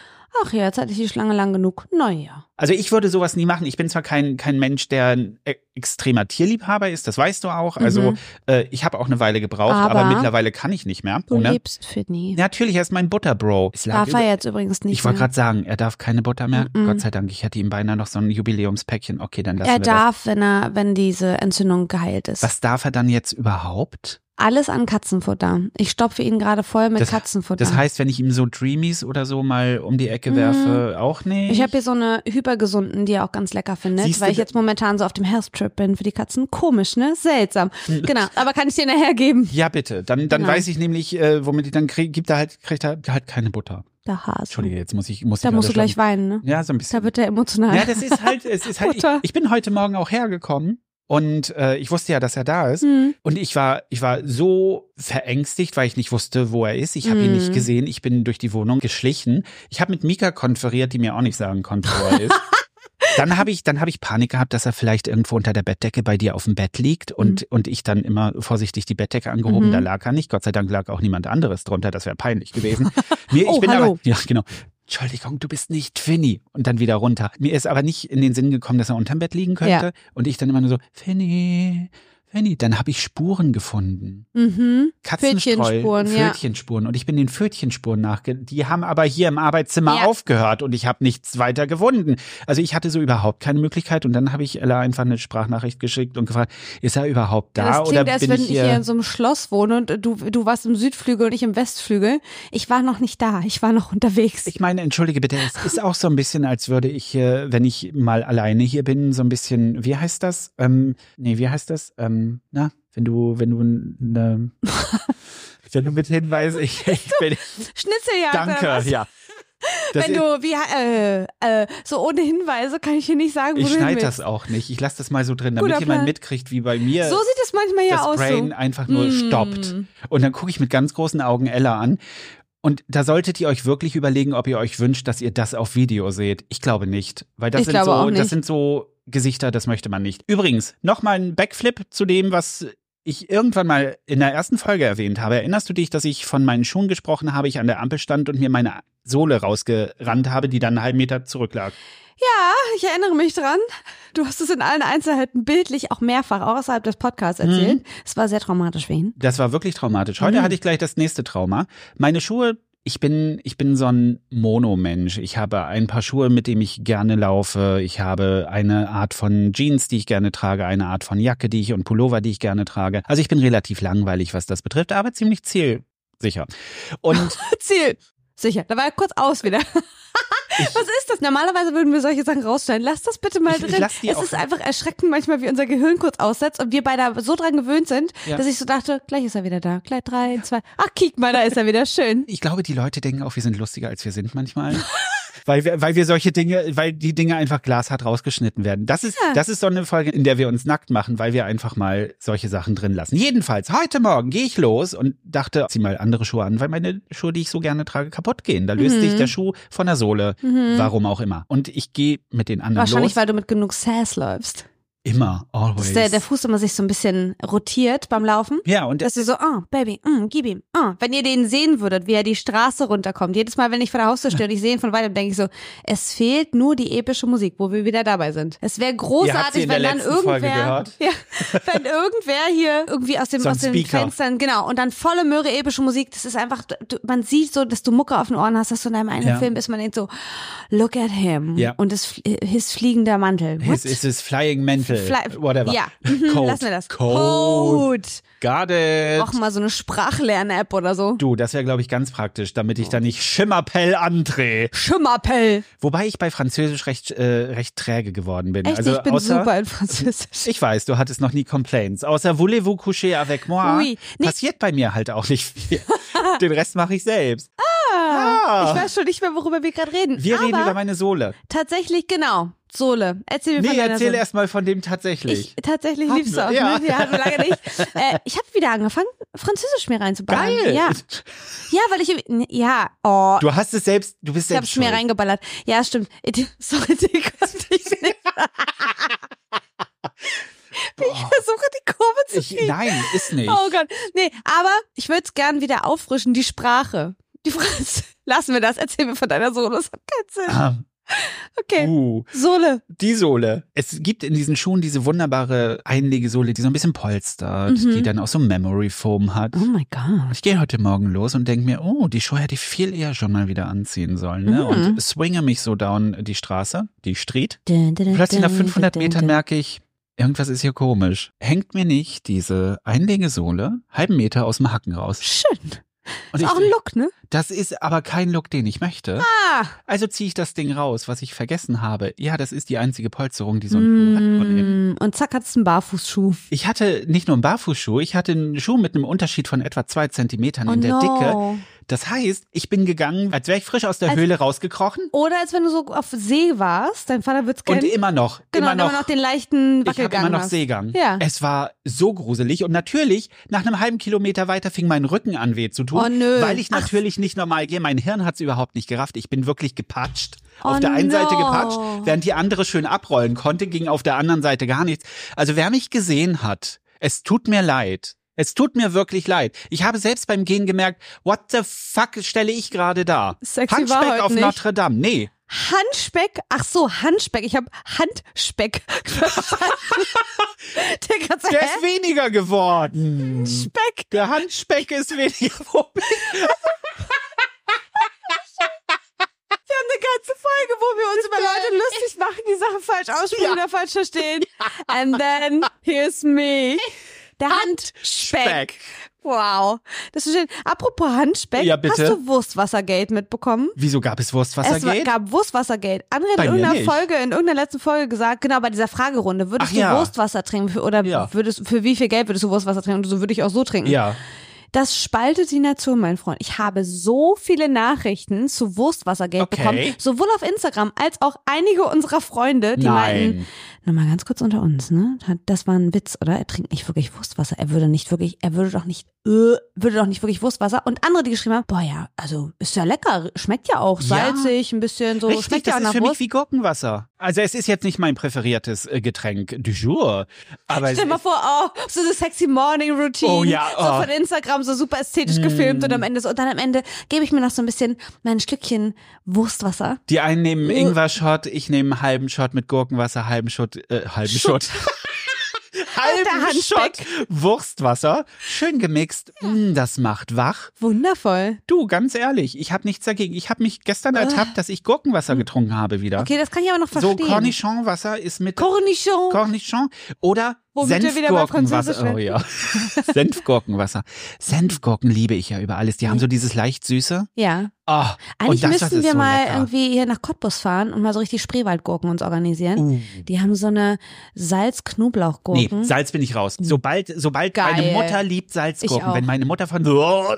[0.45, 1.87] ach ja, jetzt hatte ich die Schlange lang genug.
[1.95, 2.45] Naja.
[2.59, 3.67] Also ich würde sowas nie machen.
[3.67, 7.49] Ich bin zwar kein, kein Mensch, der ein e- extremer Tierliebhaber ist, das weißt du
[7.49, 7.77] auch.
[7.77, 8.15] Also
[8.47, 9.99] äh, ich habe auch eine Weile gebraucht, aber, Mhm.
[9.99, 11.21] Aber mittlerweile kann ich nicht mehr.
[11.27, 11.51] Du ohne.
[11.51, 12.35] lebst für nie.
[12.35, 13.71] Natürlich, er ist mein Butterbro.
[13.85, 16.65] Darf er jetzt übrigens nicht Ich wollte gerade sagen, er darf keine Butter mehr.
[16.73, 16.87] Mhm.
[16.87, 19.21] Gott sei Dank, ich hätte ihm beinahe noch so ein Jubiläumspäckchen.
[19.21, 19.87] Okay, dann lassen Er wir das.
[19.93, 22.41] darf, wenn er, wenn diese Entzündung geheilt ist.
[22.43, 24.21] Was darf er dann jetzt überhaupt?
[24.39, 25.61] Alles an Katzenfutter.
[25.77, 27.57] Ich stopfe ihn gerade voll mit Das- Katzenfutter.
[27.57, 31.25] Das heißt, wenn ich ihm so Dreamies oder so mal um die Ecke werfe, auch
[31.25, 31.47] nicht.
[31.47, 31.51] Mhm.
[31.51, 34.37] Ich habe hier so eine hypergesunden, die er auch ganz lecker findet, Siehst weil ich
[34.37, 36.49] jetzt momentan so auf dem Health Trip bin für die Katzen.
[36.51, 37.15] Komisch, ne?
[37.17, 37.71] Seltsam.
[37.87, 39.49] genau, aber kann ich dir nachher geben.
[39.51, 40.03] ja, bitte.
[40.03, 40.53] Dann, dann Genau.
[40.53, 43.49] weiß ich nämlich, äh, womit ich dann krieg, gibt er halt, kriegt er halt keine
[43.49, 43.83] Butter.
[44.05, 44.39] Der Hase.
[44.41, 46.41] Entschuldige, jetzt muss ich, muss Da ich musst du gleich weinen, ne?
[46.43, 46.99] Ja, so ein bisschen.
[46.99, 47.75] Da wird er emotional.
[47.75, 49.19] Ja, das ist halt, es ist halt, ich, Butter.
[49.23, 52.83] ich bin heute Morgen auch hergekommen und äh, ich wusste ja, dass er da ist.
[52.83, 53.15] Hm.
[53.23, 56.95] Und ich war, ich war so verängstigt, weil ich nicht wusste, wo er ist.
[56.95, 57.37] Ich habe ihn Mhm.
[57.37, 57.87] nicht gesehen.
[57.87, 59.43] Ich bin durch die Wohnung geschlichen.
[59.69, 62.31] Ich habe mit Mika konferiert, die mir auch nicht sagen konnte, wo er ist.
[63.15, 66.03] Dann habe ich, dann habe ich Panik gehabt, dass er vielleicht irgendwo unter der Bettdecke
[66.03, 69.69] bei dir auf dem Bett liegt und und ich dann immer vorsichtig die Bettdecke angehoben.
[69.69, 69.71] Mhm.
[69.71, 70.29] Da lag er nicht.
[70.29, 71.89] Gott sei Dank lag auch niemand anderes drunter.
[71.89, 72.91] Das wäre peinlich gewesen.
[73.31, 73.83] Mir, ich Oh, bin hallo.
[73.93, 74.43] aber, ja genau.
[74.87, 76.39] Entschuldigung, du bist nicht Finny.
[76.53, 77.29] Und dann wieder runter.
[77.39, 79.87] Mir ist aber nicht in den Sinn gekommen, dass er unterm Bett liegen könnte.
[79.87, 79.91] Ja.
[80.13, 81.89] Und ich dann immer nur so, Finny,
[82.29, 82.57] Finny.
[82.57, 84.25] Dann habe ich Spuren gefunden.
[84.33, 84.91] Mhm.
[85.03, 86.89] Katzenstreu, Pfötchenspuren, ja.
[86.89, 88.35] Und ich bin den Pfötchenspuren nachge...
[88.35, 90.05] Die haben aber hier im Arbeitszimmer Ja.
[90.05, 92.17] aufgehört und ich habe nichts weiter gewunden.
[92.45, 95.79] Also ich hatte so überhaupt keine Möglichkeit und dann habe ich Ella einfach eine Sprachnachricht
[95.79, 98.65] geschickt und gefragt, ist er überhaupt da das oder klingt, als bin wenn ich hier...
[98.65, 101.55] hier in so einem Schloss wohne und du, du warst im Südflügel und ich im
[101.55, 102.19] Westflügel.
[102.51, 103.41] Ich war noch nicht da.
[103.45, 104.47] Ich war noch unterwegs.
[104.47, 107.93] Ich meine, entschuldige bitte, es ist auch so ein bisschen, als würde ich, wenn ich
[107.93, 110.51] mal alleine hier bin, so ein bisschen, wie heißt das?
[110.57, 111.93] Ähm, nee, wie heißt das?
[111.97, 112.16] Ähm,
[112.51, 114.51] na, wenn du, wenn du eine,
[115.71, 117.35] wenn du mit Hinweis, ich, ich bin,
[117.75, 118.33] Schnitzeljagd.
[118.33, 118.89] danke, was?
[118.89, 119.07] ja.
[119.91, 121.23] Das Wenn du, wie, äh,
[121.63, 124.69] äh, so ohne Hinweise kann ich hier nicht sagen, wo ich schneide das auch nicht.
[124.69, 126.05] Ich lasse das mal so drin, damit Guter jemand Plan.
[126.05, 128.17] mitkriegt, wie bei mir So sieht es manchmal ja das aus.
[128.17, 128.55] Brain So.
[128.55, 129.11] einfach nur Mm.
[129.11, 129.75] stoppt.
[130.09, 131.97] Und dann gucke ich mit ganz großen Augen Ella an.
[132.61, 135.75] Und da solltet ihr euch wirklich überlegen, ob ihr euch wünscht, dass ihr das auf
[135.75, 136.45] Video seht.
[136.49, 139.89] Ich glaube nicht, weil das Ich sind so, auch das sind so Gesichter, das möchte
[139.89, 140.23] man nicht.
[140.27, 142.65] Übrigens, nochmal ein Backflip zu dem, was
[143.03, 145.35] ich irgendwann mal in der ersten Folge erwähnt habe.
[145.35, 148.27] Erinnerst du dich, dass ich von meinen Schuhen gesprochen habe, ich an der Ampel stand
[148.27, 151.71] und mir meine Sohle rausgerannt habe, die dann einen halben Meter zurücklag?
[152.19, 153.59] Ja, ich erinnere mich dran.
[154.15, 157.85] Du hast es in allen Einzelheiten bildlich auch mehrfach außerhalb des Podcasts erzählt.
[158.03, 159.13] Es war sehr traumatisch für ihn.
[159.17, 160.19] Das war wirklich traumatisch.
[160.19, 160.41] Heute Mhm.
[160.41, 161.67] hatte ich gleich das nächste Trauma.
[161.95, 165.17] Meine Schuhe, ich bin, ich bin so ein Monomensch.
[165.17, 167.81] Ich habe ein paar Schuhe, mit denen ich gerne laufe.
[167.83, 171.59] Ich habe eine Art von Jeans, die ich gerne trage, eine Art von Jacke, die
[171.59, 173.01] ich und Pullover, die ich gerne trage.
[173.03, 176.45] Also ich bin relativ langweilig, was das betrifft, aber ziemlich zielsicher.
[177.01, 177.97] Und Ziel.
[178.39, 178.63] Sicher.
[178.67, 179.59] Da war er kurz aus wieder.
[179.59, 181.21] Was ist das?
[181.21, 182.83] Normalerweise würden wir solche Sachen rausschneiden.
[182.83, 183.85] Lass das bitte mal Ich- ich drin.
[184.01, 184.39] die es ist drin.
[184.39, 188.11] einfach erschreckend manchmal, wie unser Gehirn kurz aussetzt und wir beide so dran gewöhnt sind,
[188.25, 188.37] Ja.
[188.37, 189.81] dass ich so dachte, gleich ist er wieder da.
[189.83, 190.59] Gleich drei, zwei.
[190.77, 192.23] Ach, kiek mal, da ist er wieder schön.
[192.27, 194.75] ich glaube, die Leute denken auch, wir sind lustiger, als wir sind manchmal.
[195.47, 198.85] Weil wir, weil wir solche Dinge, weil die Dinge einfach glashart rausgeschnitten werden.
[198.85, 199.33] Das ist, Ja.
[199.33, 202.13] das ist so eine Folge, in der wir uns nackt machen, weil wir einfach mal
[202.19, 203.15] solche Sachen drin lassen.
[203.15, 207.01] Jedenfalls, heute Morgen gehe ich los und dachte, zieh mal andere Schuhe an, weil meine
[207.11, 208.67] Schuhe, die ich so gerne trage, kaputt gehen.
[208.67, 209.01] Da löst Mhm.
[209.01, 210.35] sich der Schuh von der Sohle.
[210.77, 211.45] Warum auch immer.
[211.47, 213.15] Und ich gehe mit den anderen Wahrscheinlich, los.
[213.15, 214.65] weil du mit genug Sass läufst.
[215.07, 215.75] Immer, always.
[215.77, 218.59] Dass der, der Fuß immer sich so ein bisschen rotiert beim Laufen.
[218.65, 220.63] ja, und Dass du so, oh, Baby, mm, gib ihm.
[220.77, 220.93] Oh.
[220.99, 223.35] Wenn ihr den sehen würdet, wie er die Straße runterkommt.
[223.35, 225.31] Jedes Mal, wenn ich vor der Haustür stehe und ich sehe ihn von weitem, denke
[225.31, 225.47] ich so,
[225.83, 228.57] es fehlt nur die epische Musik, wo wir wieder dabei sind.
[228.61, 231.09] Es wäre großartig, wenn dann irgendwer, ja,
[231.65, 233.99] wenn irgendwer hier irgendwie aus dem So aus den Speaker.
[233.99, 236.11] Fenstern, genau, und dann volle Möhre epische Musik.
[236.11, 238.83] Das ist einfach, du, man sieht so, dass du Mucke auf den Ohren hast, dass
[238.83, 239.37] du in einem einen Ja.
[239.37, 240.07] Film bist, man denkt so,
[240.69, 241.57] look at him.
[241.57, 241.73] Ja.
[241.77, 243.65] Und das, his fliegender Mantel.
[243.65, 243.75] What?
[243.75, 245.71] es ist es Flying Mental, Fly- whatever.
[245.73, 246.47] Ja, mhm, Code.
[246.47, 246.89] lassen wir das.
[246.89, 248.01] Code.
[248.39, 249.19] Got it.
[249.21, 251.13] Auch mal so eine Sprachlern-App oder so.
[251.13, 254.69] Du, das wäre, glaube ich, ganz praktisch, damit ich da nicht Schimmerpell andrehe.
[254.73, 255.63] Schimmerpell.
[255.79, 257.23] Wobei ich bei Französisch recht, äh,
[257.55, 258.65] recht träge geworden bin.
[258.65, 260.27] Echt, also ich bin außer, super in Französisch.
[260.45, 262.03] Ich weiß, du hattest noch nie Complaints.
[262.03, 263.77] Außer voulez-vous coucher avec moi?
[263.77, 263.97] Oui.
[264.19, 264.25] Nee.
[264.27, 265.81] Passiert bei mir halt auch nicht viel.
[266.41, 267.49] Den Rest mache ich selbst.
[268.05, 270.23] Ah, ich weiß schon nicht mehr, worüber wir gerade reden.
[270.23, 271.33] Wir Aber reden über meine Sohle.
[271.49, 272.51] tatsächlich, genau.
[272.75, 273.21] Sohle.
[273.25, 274.17] Erzähl mir Nee, von deiner erzähl Sohle.
[274.17, 275.53] erst mal von dem tatsächlich.
[275.57, 276.77] Ich tatsächlich Hatten liebst du auch, ja.
[276.79, 276.85] ne?
[276.87, 277.59] Ja, hatten wir lange nicht.
[277.95, 280.47] Äh, ich habe wieder angefangen, Französisch mir reinzuballern.
[280.63, 280.73] Geil.
[280.75, 280.89] Ja.
[281.71, 284.85] ja, weil ich ja, oh, Du hast es selbst, du bist ich selbst hab's mir
[284.85, 284.95] schuld.
[284.95, 285.41] reingeballert.
[285.65, 286.09] Ja, stimmt.
[286.59, 288.15] Sorry, die konnte ich nicht.
[290.99, 292.67] Ich versuche die Kurve zu Ich, kriegen.
[292.67, 293.49] nein, ist nicht.
[293.49, 293.87] Oh Gott.
[294.13, 297.15] Nee, aber ich würde es gern wieder auffrischen, die Sprache.
[297.45, 298.03] Die Franz.
[298.25, 298.77] Lassen wir das.
[298.77, 299.75] Erzähl mir von deiner Sohle.
[299.75, 300.55] Das hat keinen Sinn.
[300.55, 300.77] Ah,
[301.59, 301.87] Okay.
[301.87, 302.23] uh.
[302.31, 302.81] Sohle.
[303.01, 303.63] Die Sohle.
[303.73, 307.95] Es gibt in diesen Schuhen diese wunderbare Einlegesohle, die so ein bisschen polstert, Mhm.
[307.95, 309.55] die dann auch so Memory Foam hat.
[309.55, 310.31] Oh my God.
[310.33, 313.13] Ich gehe heute Morgen los und denke mir, oh, die Schuhe hätte ich viel eher
[313.15, 314.45] schon mal wieder anziehen sollen.
[314.45, 314.61] Ne?
[314.63, 314.67] Mhm.
[314.67, 317.59] Und swinge mich so down die Straße, die Street.
[317.65, 319.81] Plötzlich nach 500 Metern merke ich,
[320.17, 321.31] irgendwas ist hier komisch.
[321.39, 325.23] Hängt mir nicht diese Einlegesohle halben Meter aus dem Hacken raus.
[325.23, 325.71] Schön.
[326.31, 327.09] Und Ist ich, auch ein Look, ne?
[327.29, 329.19] das ist aber kein Look, den ich möchte.
[329.19, 329.65] Ah.
[329.85, 332.13] Also ziehe ich das Ding raus, was ich vergessen habe.
[332.17, 334.91] Ja, das ist die einzige Polsterung, die so ein Schuh hat von.
[334.91, 336.33] Mm, Und zack, hat's einen Barfußschuh.
[336.49, 339.85] Ich hatte nicht nur einen Barfußschuh, ich hatte einen Schuh mit einem Unterschied von etwa
[339.87, 340.99] zwei Zentimetern Oh in der no.
[340.99, 341.59] Dicke.
[341.87, 345.07] Das heißt, ich bin gegangen, als wäre ich frisch aus der Als- Höhle rausgekrochen.
[345.13, 347.91] Oder als wenn du so auf See warst, dein Vater wird's Und kennen.
[347.93, 350.43] immer noch, genau, immer und noch, immer noch den leichten ich habe Wackelgang immer noch.
[350.43, 350.91] Seegang.
[350.93, 351.17] Ja.
[351.21, 355.55] Es war so gruselig und natürlich, nach einem halben Kilometer weiter fing mein Rücken an
[355.55, 356.41] weh zu tun, Oh, nö.
[356.41, 356.81] weil ich Ach.
[356.81, 357.79] natürlich nicht normal gehe.
[357.79, 359.15] Mein Hirn hat's überhaupt nicht gerafft.
[359.15, 360.35] Ich bin wirklich gepatscht.
[360.61, 361.45] Auf Oh, der einen Seite no.
[361.45, 365.05] gepatscht, während die andere schön abrollen konnte, ging auf der anderen Seite gar nichts.
[365.37, 368.15] Also wer mich gesehen hat, es tut mir leid.
[368.37, 369.57] Es tut mir wirklich leid.
[369.71, 373.35] Ich habe selbst beim Gehen gemerkt, what the fuck stelle ich gerade da?
[373.41, 374.41] Sexy Handspeck auf nicht.
[374.41, 374.95] Notre Dame.
[374.95, 375.31] Nee.
[375.49, 376.39] Handspeck?
[376.49, 377.43] Ach so, Handspeck.
[377.43, 377.65] Ich habe
[377.97, 379.65] Handspeck verstanden.
[381.09, 383.45] Der ganze Der ist weniger geworden.
[383.47, 384.07] Speck.
[384.11, 385.55] Der Handspeck ist weniger.
[389.69, 393.09] Wir haben eine ganze Folge, wo wir uns über Leute lustig machen, die Sachen falsch
[393.23, 394.43] aussprechen oder falsch verstehen.
[394.87, 396.77] And then, here's me.
[397.39, 398.01] Der Handspeck.
[398.03, 398.73] Speck.
[399.23, 399.79] Wow.
[400.13, 400.47] Das ist schön.
[400.63, 402.01] Apropos Handspeck, Ja, bitte.
[402.01, 403.69] hast du Wurstwassergate mitbekommen?
[403.75, 405.03] Wieso gab es Es war, Wurstwassergate?
[405.03, 406.05] gab Wurstwassergate.
[406.09, 406.85] André hat in irgendeiner nicht.
[406.89, 409.97] Folge, in irgendeiner letzten Folge gesagt, genau bei dieser Fragerunde, würdest Ach du ja.
[409.99, 411.27] Wurstwasser trinken für, oder Ja.
[411.33, 413.03] würdest, für wie viel Geld würdest du Wurstwasser trinken?
[413.03, 413.89] Und so würde ich auch so trinken.
[413.91, 414.15] Ja.
[414.77, 416.37] Das spaltet die Nation, mein Freund.
[416.39, 419.55] Ich habe so viele Nachrichten zu Wurstwassergate Okay.
[419.63, 422.93] bekommen, sowohl auf Instagram als auch einige unserer Freunde, die Nein.
[422.93, 423.47] meinten,
[423.85, 425.17] nur mal ganz kurz unter uns, ne?
[425.47, 426.33] Das war ein Witz, oder?
[426.37, 427.57] Er trinkt nicht wirklich Wurstwasser.
[427.57, 429.29] Er würde nicht wirklich, er würde doch nicht, äh,
[429.73, 430.83] würde doch nicht wirklich Wurstwasser.
[430.85, 434.07] Und andere, die geschrieben haben, boah ja, also ist ja lecker, schmeckt ja auch Ja.
[434.35, 436.11] salzig, ein bisschen so, Richtig, schmeckt das ja ist nach für Wurst.
[436.11, 437.09] mich wie Gurkenwasser.
[437.19, 440.27] Also es ist jetzt nicht mein präferiertes äh, Getränk du jour.
[440.67, 443.31] Aber Stell dir mal vor, oh, so eine sexy Morning Routine.
[443.31, 444.01] Oh ja, So oh.
[444.01, 446.29] von Instagram, so super ästhetisch gefilmt und am Ende so.
[446.29, 448.93] Und dann am Ende gebe ich mir noch so ein bisschen mein Stückchen
[449.25, 449.99] Wurstwasser.
[450.09, 450.69] die einen nehmen.
[450.69, 454.69] Ingwer-Shot, ich nehme einen halben Shot mit Gurkenwasser, halben Shot, äh, halben Shot.
[454.69, 454.91] der
[455.97, 456.61] halben.
[456.61, 458.25] Shot Wurstwasser.
[458.39, 459.33] Schön gemixt.
[459.41, 460.71] Mm, das macht wach.
[460.79, 461.57] Wundervoll.
[461.67, 463.33] Du, ganz ehrlich, ich habe nichts dagegen.
[463.33, 466.21] Ich habe mich gestern ertappt, dass ich Gurkenwasser getrunken habe wieder.
[466.21, 467.27] Okay, das kann ich aber noch so verstehen.
[467.27, 469.29] Cornichonwasser ist mit Cornichon.
[469.31, 471.93] Cornichon oder Womit wir wieder bei Senfgurkenwasser.
[471.93, 472.43] Französisch Oh ja.
[473.13, 474.03] Senfgurkenwasser.
[474.39, 475.97] Senfgurken liebe ich ja über alles.
[475.97, 477.27] Die haben so dieses leicht süße.
[477.35, 477.71] ja.
[477.89, 478.03] Oh,
[478.37, 479.53] Eigentlich das, müssten wir so mal lecker.
[479.55, 482.77] irgendwie hier nach Cottbus fahren und mal so richtig Spreewaldgurken uns organisieren.
[482.79, 482.99] Uh.
[483.23, 485.85] Die haben so eine Nee, Salz-Knoblauchgurken.
[485.85, 486.57] Salz bin ich raus.
[486.59, 487.71] Sobald, sobald Geil.
[487.71, 490.35] meine Mutter liebt Salzgurken, wenn meine Mutter von oh,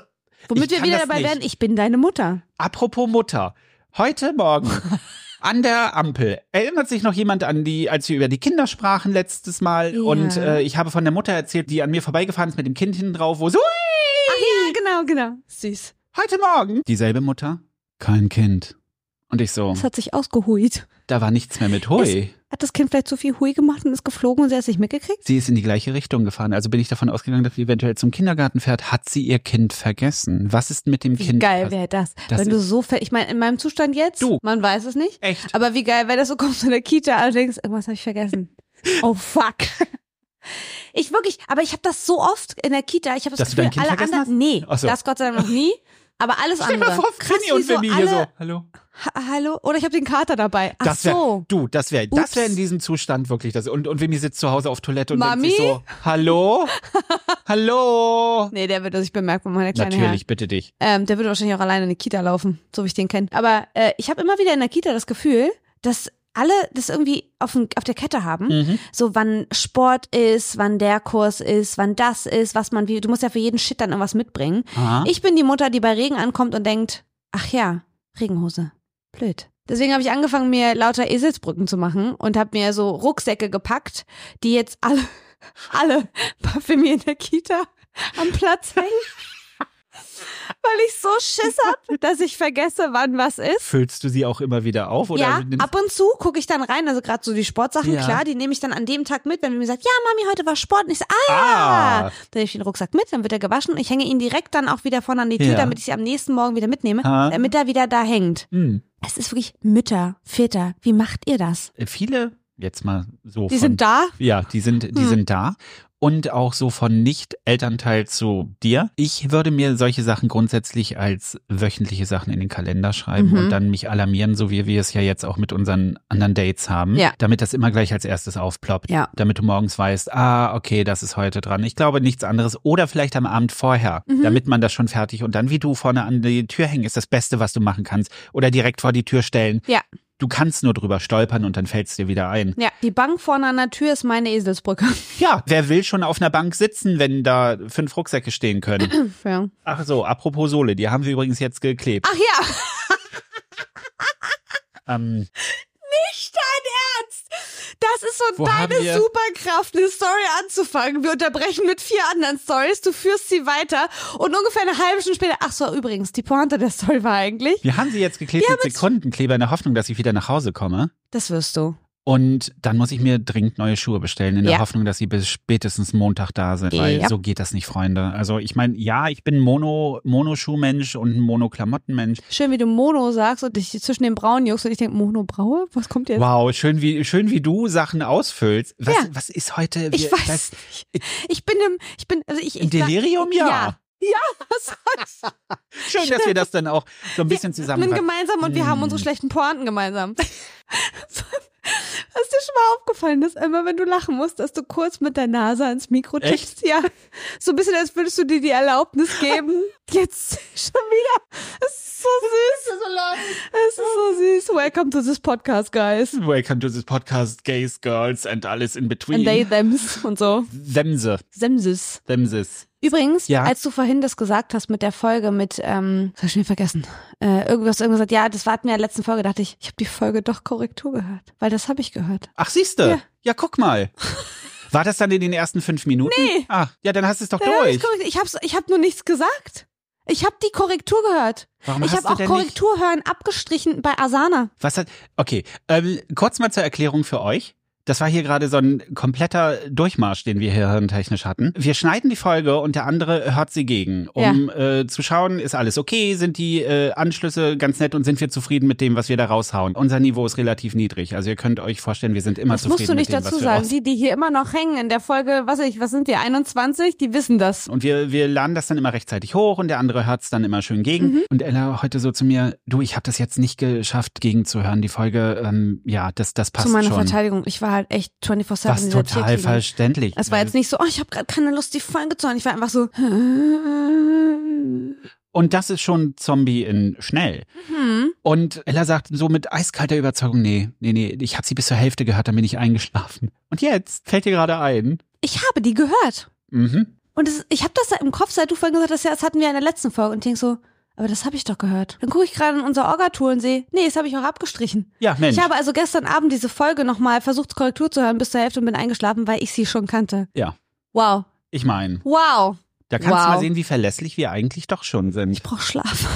[0.48, 1.24] Womit wir wieder dabei nicht.
[1.28, 2.42] werden, ich bin deine Mutter.
[2.56, 3.54] Apropos Mutter.
[3.98, 4.70] Heute Morgen
[5.40, 6.40] an der Ampel.
[6.52, 9.94] Erinnert sich noch jemand an die, als wir über die Kinder sprachen letztes Mal?
[9.94, 10.02] Ja.
[10.02, 12.74] Und äh, ich habe von der Mutter erzählt, die an mir vorbeigefahren ist mit dem
[12.74, 15.36] Kind hinten drauf, wo so, Ach ja, genau, genau.
[15.46, 15.94] Süß.
[16.16, 16.82] heute Morgen.
[16.86, 17.60] Dieselbe Mutter,
[17.98, 18.76] kein Kind.
[19.28, 20.86] Und ich so, Das hat sich ausgehuit.
[21.06, 22.30] da war nichts mehr mit Hui.
[22.50, 24.66] Hat das Kind vielleicht zu viel Hui gemacht und ist geflogen und sie hat es
[24.68, 25.24] nicht mitgekriegt?
[25.24, 26.52] Sie ist in die gleiche Richtung gefahren.
[26.52, 28.90] Also bin ich davon ausgegangen, dass sie eventuell zum Kindergarten fährt.
[28.90, 30.52] Hat sie ihr Kind vergessen?
[30.52, 31.40] Was ist mit dem Wie Kind?
[31.40, 32.14] geil wäre das.
[32.28, 33.02] Das Wenn du so fällt.
[33.02, 34.38] Ich meine, in meinem Zustand jetzt, Du.
[34.42, 35.22] man weiß es nicht.
[35.22, 35.54] Echt?
[35.54, 38.02] Aber wie geil wäre das, du kommst in der Kita und denkst, irgendwas habe ich
[38.02, 38.54] vergessen.
[39.02, 39.56] Oh fuck.
[40.94, 43.14] Ich wirklich, aber ich habe das so oft in der Kita.
[43.16, 44.86] Ich habe das Dass Gefühl, alle anderen, nee, Ach so.
[44.86, 45.70] das Gott sei Dank noch nie.
[46.20, 46.90] Aber alles Stell andere.
[46.90, 48.24] mal vor, Krass, Finny und wie so hier so.
[48.38, 48.64] Hallo.
[49.04, 49.58] Ha hallo?
[49.62, 50.74] Oder ich habe den Kater dabei.
[50.78, 51.44] Ach Das wär, so.
[51.48, 53.66] du, das wäre, das wäre in diesem Zustand wirklich das.
[53.66, 55.42] Und, und Vimy sitzt zu Hause auf Toilette und Mami?
[55.48, 56.66] denkt sich so, hallo?
[57.48, 58.48] hallo?
[58.52, 60.74] Nee, der wird sich bemerkt, wenn meine kleine Natürlich, bitte dich.
[60.78, 60.96] Herr.
[60.96, 63.28] Ähm, der würde wahrscheinlich auch alleine in die Kita laufen, so wie ich den kenne.
[63.32, 65.50] Aber äh, ich habe immer wieder in der Kita das Gefühl,
[65.82, 68.48] dass alle das irgendwie auf, auf der Kette haben.
[68.48, 68.78] Mhm.
[68.92, 73.00] So wann Sport ist, wann der Kurs ist, wann das ist, was man wie.
[73.00, 74.64] Du musst ja für jeden Shit dann irgendwas mitbringen.
[74.76, 75.04] Aha.
[75.06, 77.82] Ich bin die Mutter, die bei Regen ankommt und denkt, ach ja,
[78.18, 78.72] Regenhose.
[79.12, 79.48] Blöd.
[79.68, 84.04] Deswegen habe ich angefangen, mir lauter Eselsbrücken zu machen und habe mir so Rucksäcke gepackt,
[84.42, 85.02] die jetzt alle,
[85.72, 86.08] alle
[86.60, 87.62] für mir in der Kita
[88.20, 88.88] am Platz hängen.
[90.62, 93.60] Weil ich so Schiss hab, dass ich vergesse, wann was ist.
[93.62, 95.10] Füllst du sie auch immer wieder auf?
[95.10, 98.04] Oder ja, ab und zu gucke ich dann rein, also gerade so die Sportsachen, Ja.
[98.04, 100.44] klar, die nehme ich dann an dem Tag mit, wenn mir sagt, ja, Mami, heute
[100.46, 100.84] war Sport.
[100.84, 102.00] Und ich so, ah, Ah.
[102.02, 104.54] dann nehme ich den Rucksack mit, dann wird er gewaschen und ich hänge ihn direkt
[104.54, 105.56] dann auch wieder vorne an die Tür, Ja.
[105.56, 107.30] damit ich sie am nächsten Morgen wieder mitnehme, Ah.
[107.30, 108.46] damit er wieder da hängt.
[108.50, 108.82] Hm.
[109.04, 111.72] Es ist wirklich Mütter, Väter, wie macht ihr das?
[111.76, 114.04] Äh, Viele, jetzt mal so Die von, sind da?
[114.18, 115.08] Ja, die sind, die Hm.
[115.08, 115.54] sind da.
[116.02, 118.90] Und auch so von Nicht-Elternteil zu dir.
[118.96, 123.36] Ich würde mir solche Sachen grundsätzlich als wöchentliche Sachen in den Kalender schreiben Mhm.
[123.38, 126.70] und dann mich alarmieren, so wie wir es ja jetzt auch mit unseren anderen Dates
[126.70, 126.96] haben.
[126.96, 127.12] Ja.
[127.18, 128.88] Damit das immer gleich als erstes aufploppt.
[128.90, 129.10] Ja.
[129.14, 131.62] Damit du morgens weißt, ah, okay, das ist heute dran.
[131.64, 132.56] Ich glaube nichts anderes.
[132.64, 134.22] Oder vielleicht am Abend vorher, Mhm.
[134.22, 136.96] damit man das schon fertig und dann wie du vorne an die Tür hängen, ist
[136.96, 138.10] das Beste, was du machen kannst.
[138.32, 139.60] Oder direkt vor die Tür stellen.
[139.66, 139.80] Ja.
[140.20, 142.54] Du kannst nur drüber stolpern und dann fällt's dir wieder ein.
[142.58, 144.84] Ja, die Bank vorne an der Tür ist meine Eselsbrücke.
[145.18, 149.14] Ja, wer will schon auf einer Bank sitzen, wenn da fünf Rucksäcke stehen können?
[149.24, 149.48] Ja.
[149.64, 152.06] Ach so, apropos Sohle, die haben wir übrigens jetzt geklebt.
[152.10, 152.54] Ach ja,
[154.94, 155.18] Ähm,
[156.10, 156.36] nicht!
[157.80, 160.10] Das ist so Wo deine Superkraft, eine Story
[160.42, 161.02] anzufangen.
[161.02, 163.88] Wir unterbrechen mit vier anderen Stories, du führst sie weiter
[164.18, 167.62] und ungefähr eine halbe Stunde später, ach so, übrigens, die Pointe der Story war eigentlich,
[167.64, 170.52] wir haben sie jetzt geklebt mit Sekundenkleber in der Hoffnung, dass ich wieder nach Hause
[170.52, 170.90] komme.
[171.10, 171.74] das wirst du.
[172.02, 174.58] Und dann muss ich mir dringend neue Schuhe bestellen, in der Ja.
[174.58, 176.72] Hoffnung, dass sie bis spätestens Montag da sind.
[176.72, 177.08] Weil Ja.
[177.08, 178.12] so geht das nicht, Freunde.
[178.12, 182.18] Also ich meine, ja, ich bin Mono, Monoschuhmensch und ein Monoklamottenmensch.
[182.30, 185.24] Schön, wie du Mono sagst und dich zwischen den Brauen juckst und ich denke, Mono
[185.24, 185.66] Braue?
[185.74, 186.20] Was kommt jetzt?
[186.20, 188.74] Wow, schön wie, schön wie du Sachen ausfüllst.
[188.78, 189.00] Was, Ja.
[189.12, 189.90] was ist heute?
[189.92, 191.04] Ich wir- weiß nicht.
[191.28, 193.46] Ich bin im, ich bin, also ich, Im ich Delirium, ja.
[193.46, 193.78] Ja.
[194.02, 194.74] Ja, was
[195.20, 195.32] soll's?
[195.90, 197.96] Schön, dass wir das dann auch so ein bisschen Wir sind zusammenfassen.
[198.00, 199.02] gemeinsam und wir haben unsere Mm.
[199.02, 200.14] schlechten Pointen gemeinsam.
[202.22, 205.16] Ist dir schon mal aufgefallen, dass immer, wenn du lachen musst, dass du kurz mit
[205.16, 206.66] der Nase ans Mikro tippst.
[206.66, 206.80] Ja.
[207.38, 209.62] So ein bisschen, als würdest du dir die Erlaubnis geben.
[209.90, 211.38] Jetzt schon wieder.
[211.66, 212.78] Es ist so süß.
[213.52, 214.56] Es ist so süß.
[214.56, 216.14] Welcome to this podcast, guys.
[216.14, 219.18] Welcome to this podcast, Gays, Girls and alles in between.
[219.18, 220.44] And they, thems und so.
[220.50, 222.00] Themse, Semsis.
[222.06, 222.69] Themses.
[222.82, 223.42] Übrigens, Ja.
[223.42, 226.44] als du vorhin das gesagt hast mit der Folge mit, ähm, das hab ich schon
[226.44, 226.86] vergessen,
[227.22, 229.76] äh, irgendwas, irgendwas gesagt, ja, das war in der letzten Folge, dachte ich, ich habe
[229.78, 232.30] die Folge doch Korrektur gehört, weil das habe ich gehört.
[232.36, 232.88] Ach, siehste.
[232.88, 233.00] Ja.
[233.22, 233.34] Ja.
[233.34, 233.90] guck mal.
[234.72, 236.14] War das dann in den ersten fünf Minuten?
[236.16, 236.46] Nee.
[236.48, 237.74] Ah, ja, dann hast du es doch hab durch.
[237.76, 239.66] ich korrekt- ich hab's, ich hab nur nichts gesagt.
[240.06, 241.48] Ich habe die Korrektur gehört.
[241.66, 244.50] Warum ich habe auch Korrektur hören abgestrichen bei Asana.
[244.60, 244.86] Was hat.
[245.16, 247.56] Okay, ähm, kurz mal zur Erklärung für euch.
[247.84, 251.52] Das war hier gerade so ein kompletter Durchmarsch, den wir hier hirntechnisch hatten.
[251.56, 255.54] Wir schneiden die Folge und der andere hört sie gegen, um äh, zu schauen, ist
[255.54, 259.08] alles okay, sind die äh, Anschlüsse ganz nett und sind wir zufrieden mit dem, was
[259.08, 259.74] wir da raushauen.
[259.74, 261.14] Unser Niveau ist relativ niedrig.
[261.14, 263.38] Also ihr könnt euch vorstellen, wir sind immer Das zufrieden musst du nicht dem, dazu
[263.38, 263.68] sagen.
[263.68, 266.96] Die, die hier immer noch hängen in der Folge, was ich, was sind wir, 21,
[266.98, 267.68] die wissen das.
[267.68, 270.44] Und wir, wir laden das dann immer rechtzeitig hoch und der andere hört es dann
[270.44, 271.06] immer schön gegen.
[271.06, 271.22] Mhm.
[271.30, 274.82] Und Ella heute so zu mir, du, ich habe das jetzt nicht geschafft, gegenzuhören.
[274.82, 276.94] Die Folge, ähm, ja, das, das passt Zu meiner schon.
[276.94, 280.14] Verteidigung, ich war halt echt 24-7 Was total verständlich.
[280.16, 282.36] Es war jetzt nicht so, oh, ich habe gerade keine Lust, die Folge zu hören.
[282.36, 282.88] Ich war einfach so,
[285.32, 287.44] Und das ist schon Zombie in schnell.
[287.68, 288.12] hm.
[288.22, 291.76] Und Ella sagt so mit eiskalter Überzeugung, nee, nee, nee, ich habe sie bis zur
[291.76, 293.30] Hälfte gehört, dann bin ich eingeschlafen.
[293.48, 294.98] Und jetzt fällt dir gerade ein.
[295.20, 296.30] ich habe die gehört.
[296.50, 296.86] Mhm.
[297.14, 299.22] Und es, ich habe das da im Kopf, seit du vorhin gesagt hast, ja, das
[299.22, 300.12] hatten wir in der letzten Folge.
[300.12, 300.58] Und ich denk so,
[301.00, 301.96] aber das habe ich doch gehört.
[302.02, 304.92] Dann gucke ich gerade in unser Orga-Tool und sehe, nee, das habe ich auch abgestrichen.
[305.00, 305.36] Ja, Mensch.
[305.36, 308.60] Ich habe also gestern Abend diese Folge nochmal versucht, Korrektur zu hören bis zur Hälfte
[308.60, 310.28] und bin eingeschlafen, weil ich sie schon kannte.
[310.34, 310.54] ja,
[310.92, 311.24] Wow.
[311.50, 312.56] ich meine, Wow.
[312.90, 313.24] da kannst Wow.
[313.24, 315.30] du mal sehen, wie verlässlich wir eigentlich doch schon sind.
[315.30, 316.06] Ich brauche Schlaf.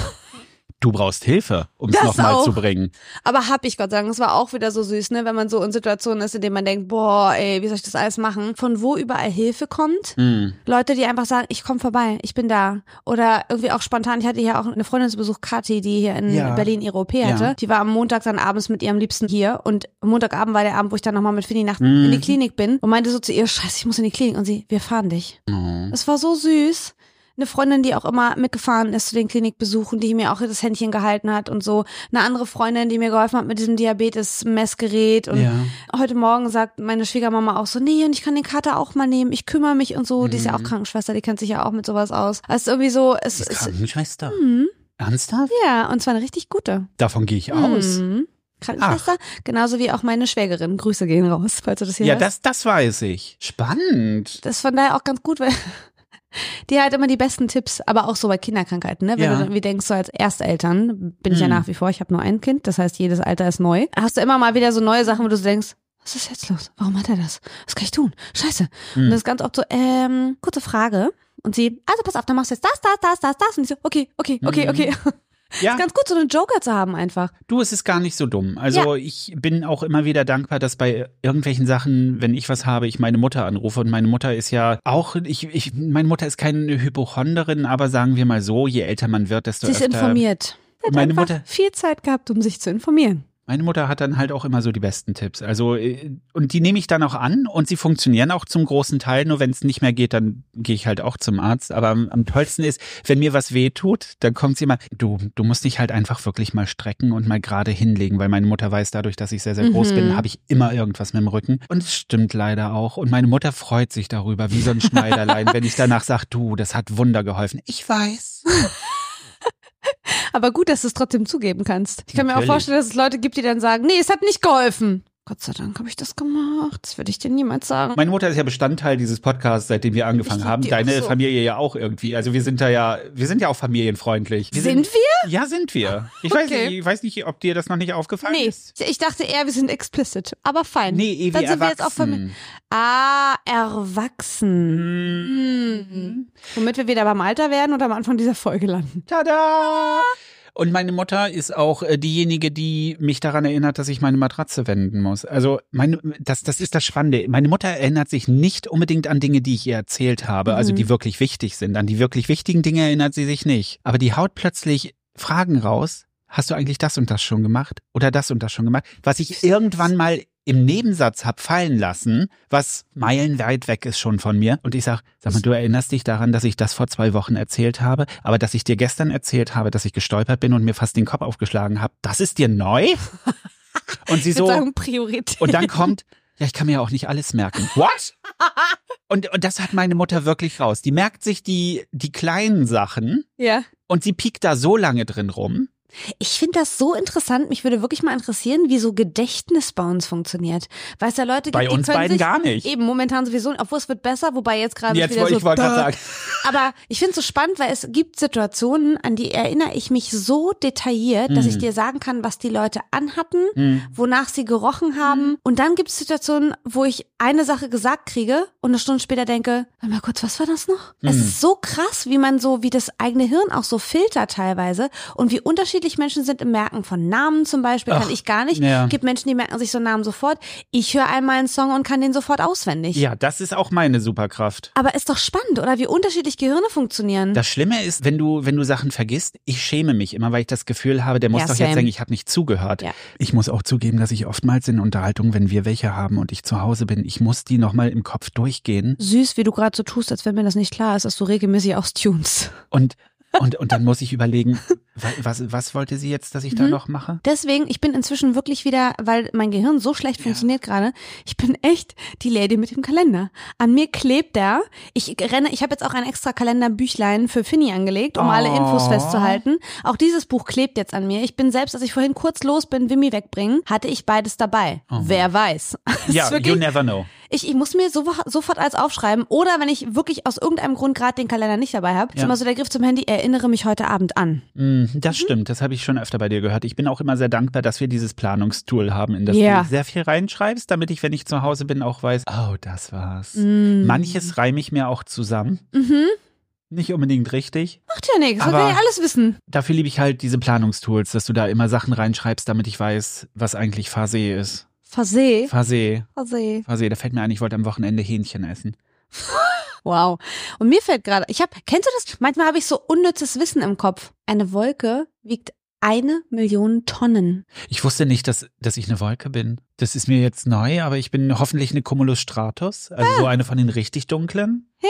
[0.85, 2.91] Du brauchst Hilfe, um es nochmal zu bringen.
[3.23, 5.63] Aber hab ich Gott sagen, es war auch wieder so süß, ne, wenn man so
[5.63, 8.55] in Situationen ist, in denen man denkt, boah, ey, wie soll ich das alles machen?
[8.55, 10.15] Von wo überall Hilfe kommt.
[10.15, 10.53] Mhm.
[10.67, 12.81] Leute, die einfach sagen, ich komme vorbei, ich bin da.
[13.03, 16.15] Oder irgendwie auch spontan, ich hatte hier auch eine Freundin zu Besuch, Kathi, die hier
[16.17, 16.53] in Ja.
[16.53, 17.29] Berlin ihre OP Ja.
[17.29, 17.55] hatte.
[17.59, 20.75] Die war am Montag dann abends mit ihrem Liebsten hier und am Montagabend war der
[20.75, 22.05] Abend, wo ich dann nochmal mit Finny Nacht Mhm.
[22.05, 24.37] in die Klinik bin und meinte so zu ihr, scheiße, ich muss in die Klinik.
[24.37, 25.41] Und sie, wir fahren dich.
[25.49, 25.87] Oh.
[25.91, 26.93] Es war so süß.
[27.37, 30.89] Eine Freundin, die auch immer mitgefahren ist zu den Klinikbesuchen, die mir auch das Händchen
[30.91, 31.83] gehalten hat und so.
[32.13, 35.27] Eine andere Freundin, die mir geholfen hat mit diesem Diabetes-Messgerät.
[35.27, 35.51] Und Ja.
[35.97, 39.07] heute Morgen sagt meine Schwiegermama auch so, nee, und ich kann den Kater auch mal
[39.07, 40.27] nehmen, ich kümmere mich und so.
[40.27, 42.41] Die ist ja auch Krankenschwester, die kennt sich ja auch mit sowas aus.
[42.47, 44.31] Also irgendwie so, es ist Krankenschwester.
[44.41, 44.67] Mhm.
[44.97, 45.51] Ernsthaft?
[45.65, 46.87] ja, und zwar eine richtig gute.
[46.97, 47.97] Davon gehe ich aus.
[47.97, 48.27] Mhm.
[48.61, 50.77] Krankenschwester, genauso wie auch meine Schwägerin.
[50.77, 52.23] Grüße gehen raus, falls du das hier Ja, hörst.
[52.23, 53.35] das, das weiß ich.
[53.41, 54.45] Spannend.
[54.45, 55.51] Das ist von daher auch ganz gut, weil
[56.69, 59.13] die hat immer die besten Tipps, aber auch so bei Kinderkrankheiten, ne?
[59.17, 59.33] Wenn Ja.
[59.37, 61.53] du dann wie denkst, so als Ersteltern bin ich ja Mhm.
[61.53, 63.87] nach wie vor, ich habe nur ein Kind, das heißt, jedes Alter ist neu.
[63.95, 66.49] Hast du immer mal wieder so neue Sachen, wo du so denkst, was ist jetzt
[66.49, 66.71] los?
[66.77, 67.39] Warum hat er das?
[67.65, 68.13] Was kann ich tun?
[68.35, 68.67] Scheiße.
[68.95, 69.03] Mhm.
[69.05, 71.11] Und das ist ganz oft so, ähm, kurze Frage.
[71.43, 73.57] Und sie, also pass auf, dann machst du jetzt das, das, das, das, das.
[73.57, 75.11] Und ich so, okay, okay, okay, Mhm.
[75.61, 77.31] Ja, Ist ganz gut, so einen Joker zu haben einfach.
[77.47, 78.57] du, es ist gar nicht so dumm.
[78.57, 82.87] Also ich bin auch immer wieder dankbar, dass bei irgendwelchen Sachen, wenn ich was habe,
[82.87, 83.79] ich meine Mutter anrufe.
[83.79, 88.15] Und meine Mutter ist ja auch, ich, ich, meine Mutter ist keine Hypochonderin, aber sagen
[88.15, 90.57] wir mal so, je älter man wird, desto Sie ist informiert.
[90.85, 93.23] Hat Meine Mutter- viel Zeit gehabt, um sich zu informieren.
[93.47, 95.43] Meine Mutter hat dann halt auch immer so die besten Tipps.
[95.43, 98.97] Also, äh, und die nehme ich dann auch an und sie funktionieren auch zum großen
[98.97, 99.25] Teil.
[99.25, 101.71] Nur wenn es nicht mehr geht, dann gehe ich halt auch zum Arzt.
[101.71, 105.19] Aber am, am tollsten ist, wenn mir was weh tut, dann kommt sie mal, du,
[105.35, 108.71] du musst dich halt einfach wirklich mal strecken und mal gerade hinlegen, weil meine Mutter
[108.71, 109.95] weiß dadurch, dass ich sehr, sehr groß Mhm.
[109.95, 111.59] bin, habe ich immer irgendwas mit dem Rücken.
[111.69, 112.97] Und es stimmt leider auch.
[112.97, 116.55] Und meine Mutter freut sich darüber, wie so ein Schneiderlein, wenn ich danach sage, du,
[116.55, 117.59] das hat Wunder geholfen.
[117.65, 118.43] Ich weiß.
[120.33, 122.03] Aber gut, dass du es trotzdem zugeben kannst.
[122.07, 122.51] Ich kann mir auch Natürlich.
[122.51, 125.03] vorstellen, dass es Leute gibt, die dann sagen, nee, es hat nicht geholfen.
[125.27, 126.81] Gott sei Dank habe ich das gemacht.
[126.83, 127.95] Das würde ich dir niemals sagen.
[127.97, 130.61] Meine Mutter ist ja Bestandteil dieses Podcasts, seitdem wir angefangen haben.
[130.61, 131.07] Deine so.
[131.07, 132.15] Familie ja auch irgendwie.
[132.15, 134.51] Also wir sind da ja, wir sind ja auch familienfreundlich.
[134.53, 135.29] Wir Sind wir?
[135.31, 136.11] Ja, sind wir.
[136.21, 136.67] Ich weiß Okay.
[136.69, 138.79] nicht, ich weiß nicht, ob dir das noch nicht aufgefallen Nee, ist.
[138.79, 140.37] ich dachte eher, wir sind explicit.
[140.43, 140.93] Aber fein.
[140.95, 142.11] Nee, eh, Dann sind wir jetzt auch erwachsen.
[142.11, 142.31] Familie.
[142.69, 144.45] Ah, erwachsen.
[145.91, 146.27] Hm.
[146.53, 149.03] Womit wir wieder beim Alter werden oder am Anfang dieser Folge landen.
[149.07, 150.01] Tada!
[150.55, 154.67] Und meine Mutter ist auch äh, diejenige, die mich daran erinnert, dass ich meine Matratze
[154.67, 155.25] wenden muss.
[155.25, 157.25] Also meine, das, das ist das Spannende.
[157.27, 160.77] Meine Mutter erinnert sich nicht unbedingt an Dinge, die ich ihr erzählt habe, also Mhm.
[160.77, 161.75] die wirklich wichtig sind.
[161.75, 163.79] An die wirklich wichtigen Dinge erinnert sie sich nicht.
[163.83, 166.05] Aber die haut plötzlich Fragen raus.
[166.27, 167.81] Hast du eigentlich das und das schon gemacht?
[167.93, 168.85] Oder das und das schon gemacht?
[169.03, 174.37] Was ich irgendwann mal im Nebensatz hab fallen lassen, was meilenweit weg ist schon von
[174.39, 174.59] mir.
[174.63, 177.35] Und ich sag, sag mal, du erinnerst dich daran, dass ich das vor zwei Wochen
[177.35, 180.73] erzählt habe, aber dass ich dir gestern erzählt habe, dass ich gestolpert bin und mir
[180.75, 181.93] fast den Kopf aufgeschlagen habe.
[182.01, 182.87] Das ist dir neu?
[184.09, 185.41] Und sie so, sagen, Priorität.
[185.41, 186.05] und dann kommt,
[186.39, 187.69] Ja, ich kann mir ja auch nicht alles merken.
[187.75, 188.15] What?
[189.07, 190.81] Und, und das hat meine Mutter wirklich raus.
[190.81, 193.63] Die merkt sich die, die kleinen Sachen Ja.
[193.87, 195.67] und sie piekt da so lange drin rum.
[196.19, 197.49] Ich finde das so interessant.
[197.49, 200.65] Mich würde wirklich mal interessieren, wie so Gedächtnis bei uns funktioniert.
[200.99, 202.65] Weil es ja Leute gibt, Bei die uns können beiden sich gar nicht.
[202.65, 205.37] Eben momentan sowieso, obwohl es wird besser, wobei jetzt gerade Jetzt wieder wollte so.
[205.39, 205.97] ich wollte gerade sagen.
[206.43, 210.11] Aber ich finde es so spannend, weil es gibt Situationen, an die erinnere ich mich
[210.11, 211.49] so detailliert, dass Mhm.
[211.51, 215.37] ich dir sagen kann, was die Leute anhatten, wonach sie gerochen haben.
[215.43, 219.25] Und dann gibt es Situationen, wo ich eine Sache gesagt kriege und eine Stunde später
[219.25, 220.93] denke, warte mal kurz, was war das noch?
[221.01, 221.09] Mhm.
[221.09, 224.89] Es ist so krass, wie man so, wie das eigene Hirn auch so filtert teilweise
[225.15, 228.45] und wie unterschiedlich Menschen sind im Merken von Namen zum Beispiel, kann Ach, ich gar
[228.45, 228.61] nicht.
[228.61, 228.87] ja.
[228.87, 230.37] Gibt Menschen, die merken sich so Namen sofort.
[230.71, 232.95] Ich höre einmal einen Song und kann den sofort auswendig.
[232.95, 234.71] Ja, das ist auch meine Superkraft.
[234.75, 235.77] Aber ist doch spannend, oder?
[235.77, 237.33] Wie unterschiedlich Gehirne funktionieren.
[237.33, 240.47] Das Schlimme ist, wenn du, wenn du Sachen vergisst, ich schäme mich immer, weil ich
[240.47, 241.69] das Gefühl habe, der muss Ja, doch same.
[241.69, 242.81] jetzt sagen, ich habe nicht zugehört.
[242.81, 242.91] Ja.
[243.19, 246.43] Ich muss auch zugeben, dass ich oftmals in Unterhaltungen, wenn wir welche haben und ich
[246.43, 249.83] zu Hause bin, ich muss die nochmal im Kopf durchgehen süß, wie du gerade so
[249.83, 252.49] tust, als wenn mir das nicht klar ist, dass du regelmäßig austunes.
[252.69, 252.95] und,
[253.39, 254.59] und, und dann muss ich überlegen,
[255.21, 256.57] was, was wollte sie jetzt, dass ich Mhm.
[256.57, 257.19] da noch mache?
[257.25, 260.93] Deswegen, ich bin inzwischen wirklich wieder, weil mein Gehirn so schlecht funktioniert gerade,
[261.25, 263.29] ich bin echt die Lady mit dem Kalender.
[263.57, 264.61] An mir klebt der.
[264.93, 268.83] Ich renne, ich habe jetzt auch ein extra Kalenderbüchlein für Finny angelegt, um alle Infos
[268.87, 268.89] Oh.
[268.89, 269.57] festzuhalten.
[269.83, 271.23] Auch dieses Buch klebt jetzt an mir.
[271.23, 274.81] Ich bin selbst, als ich vorhin kurz los bin, Wimmi wegbringen, hatte ich beides dabei.
[274.89, 275.77] Wer weiß.
[276.07, 277.05] Ja, you never know.
[277.29, 279.25] Ich, ich muss mir so, sofort alles aufschreiben.
[279.29, 282.25] Oder wenn ich wirklich aus irgendeinem Grund gerade den Kalender nicht dabei habe, ist Ja.
[282.25, 284.41] immer so der Griff zum Handy, erinnere mich heute Abend an.
[284.53, 286.65] Mm, Das stimmt, das habe ich schon öfter bei dir gehört.
[286.65, 289.63] Ich bin auch immer sehr dankbar, dass wir dieses Planungstool haben, in das Ja.
[289.63, 292.91] du sehr viel reinschreibst, damit ich, wenn ich zu Hause bin, auch weiß, oh, das
[292.91, 293.35] war's.
[293.35, 293.85] Mm.
[293.85, 295.59] Manches reime ich mir auch zusammen.
[295.73, 296.05] Mhm.
[296.71, 297.79] Nicht unbedingt richtig.
[297.87, 299.37] Macht ja nichts, will ja alles wissen.
[299.47, 303.27] Dafür liebe ich halt diese Planungstools, dass du da immer Sachen reinschreibst, damit ich weiß,
[303.35, 304.67] was eigentlich Phase ist.
[304.95, 305.47] Verseh.
[305.49, 306.63] Phase, Verseh.
[306.63, 308.77] Phase, da fällt mir ein, ich wollte am Wochenende Hähnchen essen.
[309.87, 310.17] Wow.
[310.57, 312.19] Und mir fällt gerade, ich habe, kennst du das?
[312.19, 314.13] Manchmal habe ich so unnützes Wissen im Kopf.
[314.25, 317.45] Eine Wolke wiegt eine Million Tonnen.
[317.69, 319.61] Ich wusste nicht, dass, dass ich eine Wolke bin.
[319.77, 323.43] Das ist mir jetzt neu, aber ich bin hoffentlich eine Cumulus Stratus, also so eine
[323.43, 324.71] von den richtig dunklen.
[324.81, 324.89] Ja.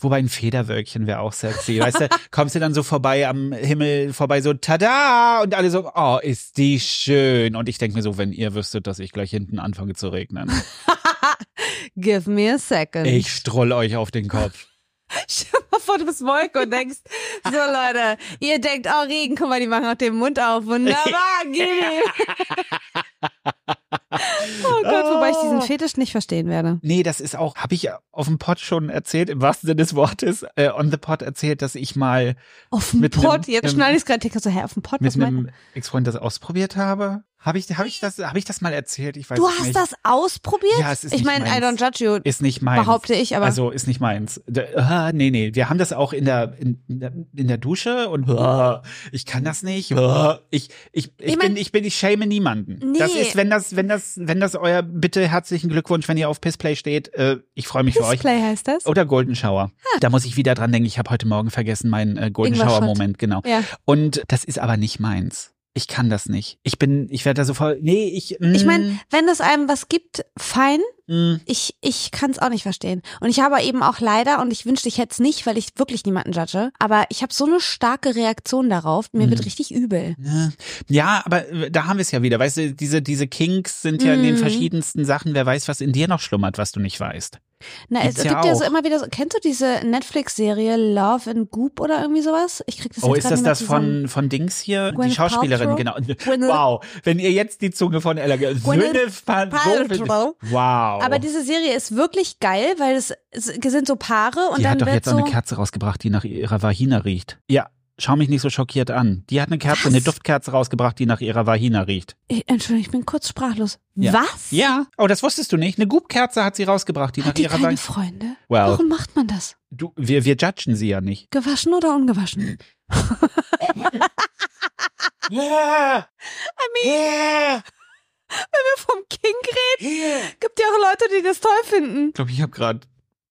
[0.00, 1.78] Wobei ein Federwölkchen wäre auch sexy.
[1.80, 5.42] Weißt du, kommst du dann so vorbei am Himmel, vorbei so, tada!
[5.42, 7.56] Und alle so, oh, ist die schön.
[7.56, 10.50] Und ich denke mir so, wenn ihr wüsstet, dass ich gleich hinten anfange zu regnen.
[11.96, 13.06] Give me a second.
[13.06, 14.66] Ich stroll euch auf den Kopf.
[15.30, 16.98] Dir mal vor, bist Wolke und denkst,
[17.44, 20.66] so Leute, ihr denkt, oh Regen, guck mal, die machen auch den Mund auf.
[20.66, 21.12] Wunderbar,
[21.44, 22.02] gib ihm.
[24.64, 26.78] Oh Gott, wobei ich diesen Fetisch nicht verstehen werde.
[26.82, 29.94] Nee, das ist auch, habe ich auf dem Pod schon erzählt, im wahrsten Sinne des
[29.94, 32.36] Wortes, äh, on the Pod erzählt, dass ich mal
[32.70, 35.16] Auf dem Mit Pott, nem- jetzt schneide ich es gerade, so, hä, auf dem was
[35.16, 37.24] mit einem Ex-Freund das ausprobiert habe.
[37.44, 39.18] Habe ich, hab ich, das, hab ich das mal erzählt?
[39.18, 39.76] Ich weiß Du hast nicht.
[39.76, 40.72] das ausprobiert?
[40.80, 42.18] Ja, es ist ich meine, I don't judge you.
[42.24, 42.82] Ist nicht meins.
[42.84, 44.38] Behaupte ich, aber- Also ist nicht meins.
[44.54, 45.50] Äh, nee, nee.
[45.54, 48.78] Wir haben das auch in der, in, in der, in der Dusche und äh,
[49.12, 49.90] ich kann das nicht.
[49.90, 52.92] Äh, ich, ich, ich, Ich mein- bin, ich bin, ich schäme niemanden.
[52.92, 52.98] Nee.
[52.98, 56.40] Das ist, wenn das, wenn das, wenn das euer, bitte herzlichen Glückwunsch, wenn ihr auf
[56.40, 57.12] Pissplay steht.
[57.14, 58.12] Äh, ich freue mich für euch.
[58.20, 58.86] Display heißt das?
[58.86, 59.70] Oder Golden Shower.
[60.00, 60.86] Da muss ich wieder dran denken.
[60.86, 62.84] Ich habe heute Morgen vergessen meinen äh, Golden Ingwer Shower Shot.
[62.86, 63.42] Moment, genau.
[63.46, 63.62] Ja.
[63.84, 65.50] Und das ist aber nicht meins.
[65.76, 66.58] Ich kann das nicht.
[66.62, 67.78] Ich bin, ich werde da so voll.
[67.82, 68.36] Nee, ich.
[68.38, 70.78] Mm, Ich meine, wenn es einem was gibt, fein.
[71.08, 73.02] mm, Ich, ich kann es auch nicht verstehen.
[73.20, 75.70] Und ich habe eben auch leider, und ich wünschte, ich hätte es nicht, weil ich
[75.76, 79.30] wirklich niemanden judge, aber ich habe so eine starke Reaktion darauf, mir Mhm.
[79.30, 80.14] wird richtig übel.
[80.88, 81.22] Ja.
[81.24, 82.38] Aber äh, da haben wir es ja wieder.
[82.38, 84.38] Weißt du, diese, diese Kinks sind ja in den Mhm.
[84.38, 85.34] verschiedensten Sachen.
[85.34, 87.40] Wer weiß, was in dir noch schlummert, was du nicht weißt.
[87.88, 88.68] Na, es Gibt's ja gibt ja, so auch.
[88.68, 92.62] immer wieder so, kennst du diese Netflix-Serie Love and Goop oder irgendwie sowas?
[92.66, 94.92] Ich krieg das Oh, jetzt ist das das von, von Dings hier?
[94.92, 95.96] Gwyneth die Schauspielerin, Paltrow?
[95.96, 96.14] genau.
[96.14, 96.84] Gwyneth- Wow.
[97.02, 100.34] Wenn ihr jetzt die Zunge von Ella Gwyneth Paltrow.
[100.42, 101.02] Wow.
[101.02, 104.72] Aber diese Serie ist wirklich geil, weil es, es sind so Paare und die dann
[104.72, 105.12] hat doch wird jetzt so.
[105.12, 107.38] auch eine Kerze rausgebracht, die nach ihrer Vagina riecht.
[107.48, 107.68] Ja,
[107.98, 109.24] schau mich nicht so schockiert an.
[109.30, 109.92] Die hat eine Kerze, Was?
[109.92, 112.16] eine Duftkerze rausgebracht, die nach ihrer Vagina riecht.
[112.28, 113.78] Ich- Entschuldigung, ich bin kurz sprachlos.
[113.94, 114.12] Ja.
[114.12, 114.50] Was?
[114.50, 114.86] Ja.
[114.98, 115.78] Oh, das wusstest du nicht.
[115.78, 117.80] Eine Gubkerze hat sie rausgebracht, die nach Hat die ihrer keine Vagina.
[117.80, 118.26] Freunde?
[118.48, 118.66] Well.
[118.70, 119.56] Warum macht man das?
[119.70, 121.30] Du, wir, wir judgen sie ja nicht.
[121.30, 122.58] Gewaschen oder ungewaschen?
[125.30, 126.06] Yeah.
[126.58, 127.62] I mean,
[128.28, 129.34] wenn wir vom King
[129.80, 132.08] reden, gibt ja auch Leute, die das toll finden.
[132.08, 132.80] Ich glaube, ich habe gerade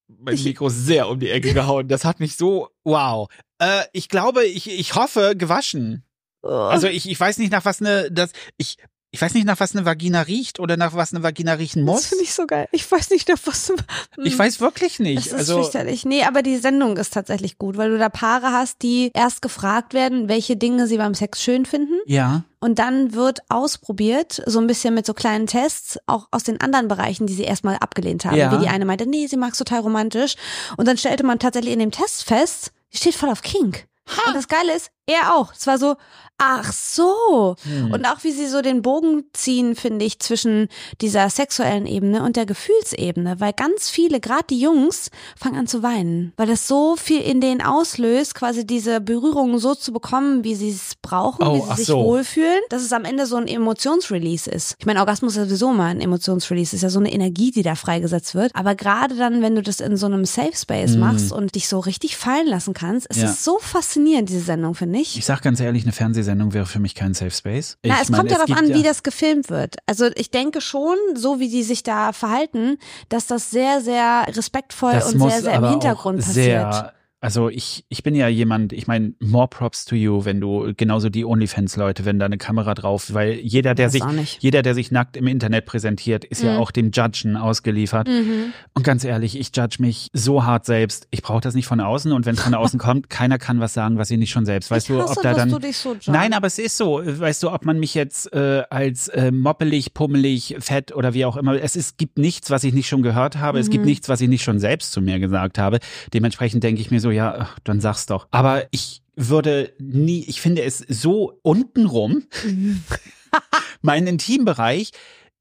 [0.07, 1.87] mein Mikro sehr um die Ecke gehauen.
[1.87, 3.29] Das hat mich so, wow.
[3.59, 6.03] Äh, ich glaube, ich, ich hoffe, gewaschen.
[6.41, 8.75] Also ich, ich weiß nicht nach was ne, das, ich,
[9.14, 11.95] ich weiß nicht, nach was eine Vagina riecht oder nach was eine Vagina riechen Das
[11.95, 12.05] muss.
[12.07, 12.68] finde ich so geil.
[12.72, 13.72] Ich weiß nicht, auf was.
[14.24, 15.28] Ich weiß wirklich Es nicht.
[15.28, 16.03] ist Also, fürchterlich.
[16.03, 19.93] Nee, aber die Sendung ist tatsächlich gut, weil du da Paare hast, die erst gefragt
[19.93, 21.93] werden, welche Dinge sie beim Sex schön finden.
[22.07, 22.43] ja.
[22.59, 26.88] Und dann wird ausprobiert, so ein bisschen mit so kleinen Tests, auch aus den anderen
[26.88, 28.38] Bereichen, die sie erstmal abgelehnt haben.
[28.38, 28.51] Ja.
[28.53, 30.36] Wie die eine meinte, nee, sie mag's total romantisch.
[30.78, 33.86] Und dann stellte man tatsächlich in dem Test fest, die steht voll auf Kink.
[34.28, 35.53] Und das Geile ist, er auch.
[35.53, 35.95] Es war so,
[36.37, 37.55] ach so.
[37.63, 37.91] Hm.
[37.91, 40.67] Und auch wie sie so den Bogen ziehen, finde ich, zwischen
[41.01, 43.39] dieser sexuellen Ebene und der Gefühlsebene.
[43.39, 46.33] Weil ganz viele, gerade die Jungs, fangen an zu weinen.
[46.37, 50.69] Weil das so viel in denen auslöst, quasi diese Berührungen so zu bekommen, wie sie
[50.69, 51.97] es brauchen, Oh, wie sie sich so.
[52.03, 54.75] wohlfühlen, dass es am Ende so ein Emotionsrelease ist.
[54.79, 56.75] Ich meine, Orgasmus ist sowieso mal ein Emotionsrelease.
[56.75, 58.51] Ist ja so eine Energie, die da freigesetzt wird.
[58.55, 61.79] Aber gerade dann, wenn du das in so einem Safe Space machst und dich so
[61.79, 63.23] richtig fallen lassen kannst, ist Hm.
[63.23, 63.29] Ja.
[63.31, 65.17] es so faszinierend, diese Sendung, finde ich.
[65.17, 67.77] Ich sag ganz ehrlich, eine Fernsehsendung wäre für mich kein Safe Space.
[67.85, 69.75] Na, ich es meine, kommt darauf gibt an, ja- wie das gefilmt wird.
[69.85, 72.77] Also ich denke schon, so wie die sich da verhalten,
[73.09, 76.35] dass das sehr, sehr respektvoll das und sehr, sehr im Hintergrund passiert.
[76.73, 76.93] Sehr,
[77.24, 81.09] also ich, ich bin ja jemand, ich meine, more props to you, wenn du genauso
[81.09, 84.03] die OnlyFans-Leute, wenn da eine Kamera drauf, weil jeder, der sich,
[84.39, 86.57] jeder, der sich nackt im Internet präsentiert, ist ja Mhm.
[86.59, 88.09] auch dem Judgen ausgeliefert.
[88.09, 88.51] Mhm.
[88.74, 91.07] Und ganz ehrlich, ich judge mich so hart selbst.
[91.11, 93.74] Ich brauche das nicht von außen und wenn es von außen kommt, keiner kann was
[93.74, 94.69] sagen, was ihr nicht schon selbst.
[94.69, 95.95] Weißt ich du, hasse, ob da dann du dich so.
[96.07, 97.01] Nein, aber es ist so.
[97.03, 101.38] Weißt du, ob man mich jetzt äh, als äh, moppelig, pummelig, fett oder wie auch
[101.38, 101.53] immer.
[101.61, 103.59] Es ist, gibt nichts, was ich nicht schon gehört habe.
[103.59, 103.71] Es Mhm.
[103.71, 105.80] gibt nichts, was ich nicht schon selbst zu mir gesagt habe.
[106.13, 108.28] Dementsprechend denke ich mir so, ja, ach, dann sag's doch.
[108.32, 112.24] Aber ich würde nie, ich finde es so untenrum.
[113.82, 114.91] mein Intimbereich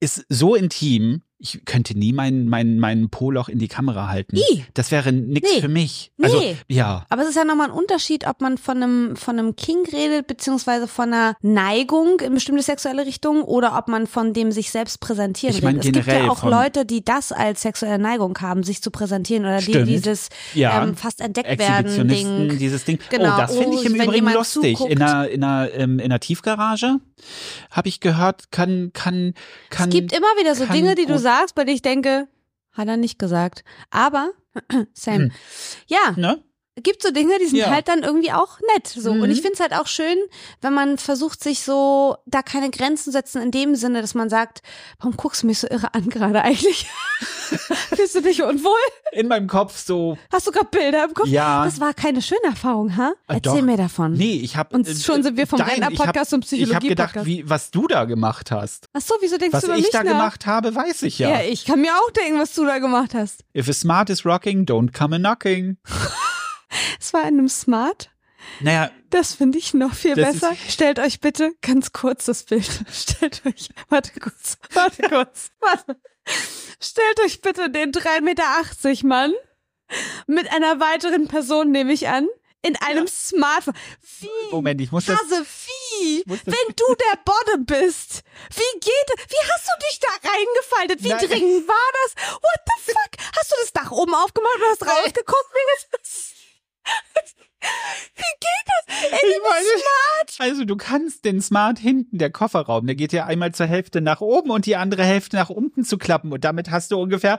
[0.00, 1.22] ist so intim.
[1.44, 4.36] Ich könnte nie meinen meinen meinen Po-Loch in die Kamera halten.
[4.36, 4.64] I.
[4.74, 5.60] Das wäre nix Nee.
[5.60, 6.12] für mich.
[6.16, 6.24] Nee.
[6.26, 7.04] Also ja.
[7.08, 10.28] Aber es ist ja nochmal ein Unterschied, ob man von einem, von einem King redet,
[10.28, 15.00] beziehungsweise von einer Neigung in bestimmte sexuelle Richtungen oder ob man von dem sich selbst
[15.00, 15.96] präsentieren Ich meine redet.
[15.96, 19.58] Es gibt ja auch Leute, die das als sexuelle Neigung haben, sich zu präsentieren oder
[19.60, 20.84] die dieses Ja.
[20.84, 22.56] ähm, fast entdeckt werden Ding.
[22.58, 23.00] dieses Ding.
[23.10, 23.34] Genau.
[23.34, 24.76] Oh, das finde ich im Oh, Übrigen lustig.
[24.78, 24.92] zuguckt.
[24.92, 26.98] In einer, in einer, ähm, in einer Tiefgarage
[27.70, 29.34] habe ich gehört, kann, kann,
[29.70, 29.88] kann.
[29.88, 32.28] Es gibt immer wieder so Dinge, die du gut- sagst, bei denen ich denke,
[32.72, 33.64] hat er nicht gesagt.
[33.90, 34.30] Aber,
[34.94, 35.32] Sam, Hm.
[35.86, 36.42] ja, Ne?
[36.82, 37.70] gibt so Dinge, die sind Ja.
[37.70, 38.86] halt dann irgendwie auch nett.
[38.88, 39.12] So.
[39.12, 39.22] Mhm.
[39.22, 40.16] Und ich finde es halt auch schön,
[40.62, 44.30] wenn man versucht, sich so da keine Grenzen zu setzen, in dem Sinne, dass man
[44.30, 44.62] sagt,
[44.98, 46.86] warum guckst du mich so irre an gerade eigentlich?
[47.94, 48.72] Fühlst du dich unwohl?
[49.12, 50.18] In meinem Kopf so.
[50.32, 51.26] Hast du gerade Bilder im Kopf?
[51.28, 51.64] Ja.
[51.64, 53.12] Das war keine schöne Erfahrung, ha?
[53.28, 53.62] Äh, Erzähl doch.
[53.62, 54.12] mir davon.
[54.14, 54.74] Nee, ich habe.
[54.74, 58.50] Und schon sind wir vom Brenner-Podcast zum Ich habe gedacht, wie, was du da gemacht
[58.50, 58.88] hast.
[58.92, 60.12] Ach so, wieso denkst Was du über ich mich da nach?
[60.12, 61.30] gemacht habe, weiß ich ja.
[61.30, 63.44] Ja, ich kann mir auch denken, was du da gemacht hast.
[63.56, 65.76] If a smart is rocking, don't come a knocking.
[66.98, 68.08] Es war in einem Smart.
[68.60, 70.52] Naja, Das finde ich noch viel besser.
[70.68, 72.66] Stellt euch bitte ganz kurz das Bild.
[72.92, 76.00] Stellt euch, warte kurz, warte kurz, warte.
[76.82, 79.32] Stellt euch bitte den 3,80 Meter Mann
[80.26, 82.26] mit einer weiteren Person, nehme ich an,
[82.62, 83.74] in einem Smartphone.
[84.20, 84.28] Wie?
[84.50, 85.18] Moment, ich muss das.
[85.20, 85.44] Hase,
[86.00, 86.22] wie?
[86.26, 89.30] das- Wenn du der Bodde bist, wie geht?
[89.30, 91.02] Wie hast du dich da reingefaltet?
[91.04, 91.28] Wie Nein.
[91.28, 92.14] dringend war das?
[92.34, 93.36] What the fuck?
[93.36, 95.50] Hast du das Dach oben aufgemacht und hast rausgeguckt?
[95.54, 95.60] Wie
[98.40, 98.61] geht
[99.10, 100.50] meine, Smart.
[100.50, 104.20] Also du kannst den Smart hinten, der Kofferraum, der geht ja einmal zur Hälfte nach
[104.20, 106.32] oben und die andere Hälfte nach unten zu klappen.
[106.32, 107.38] Und damit hast du ungefähr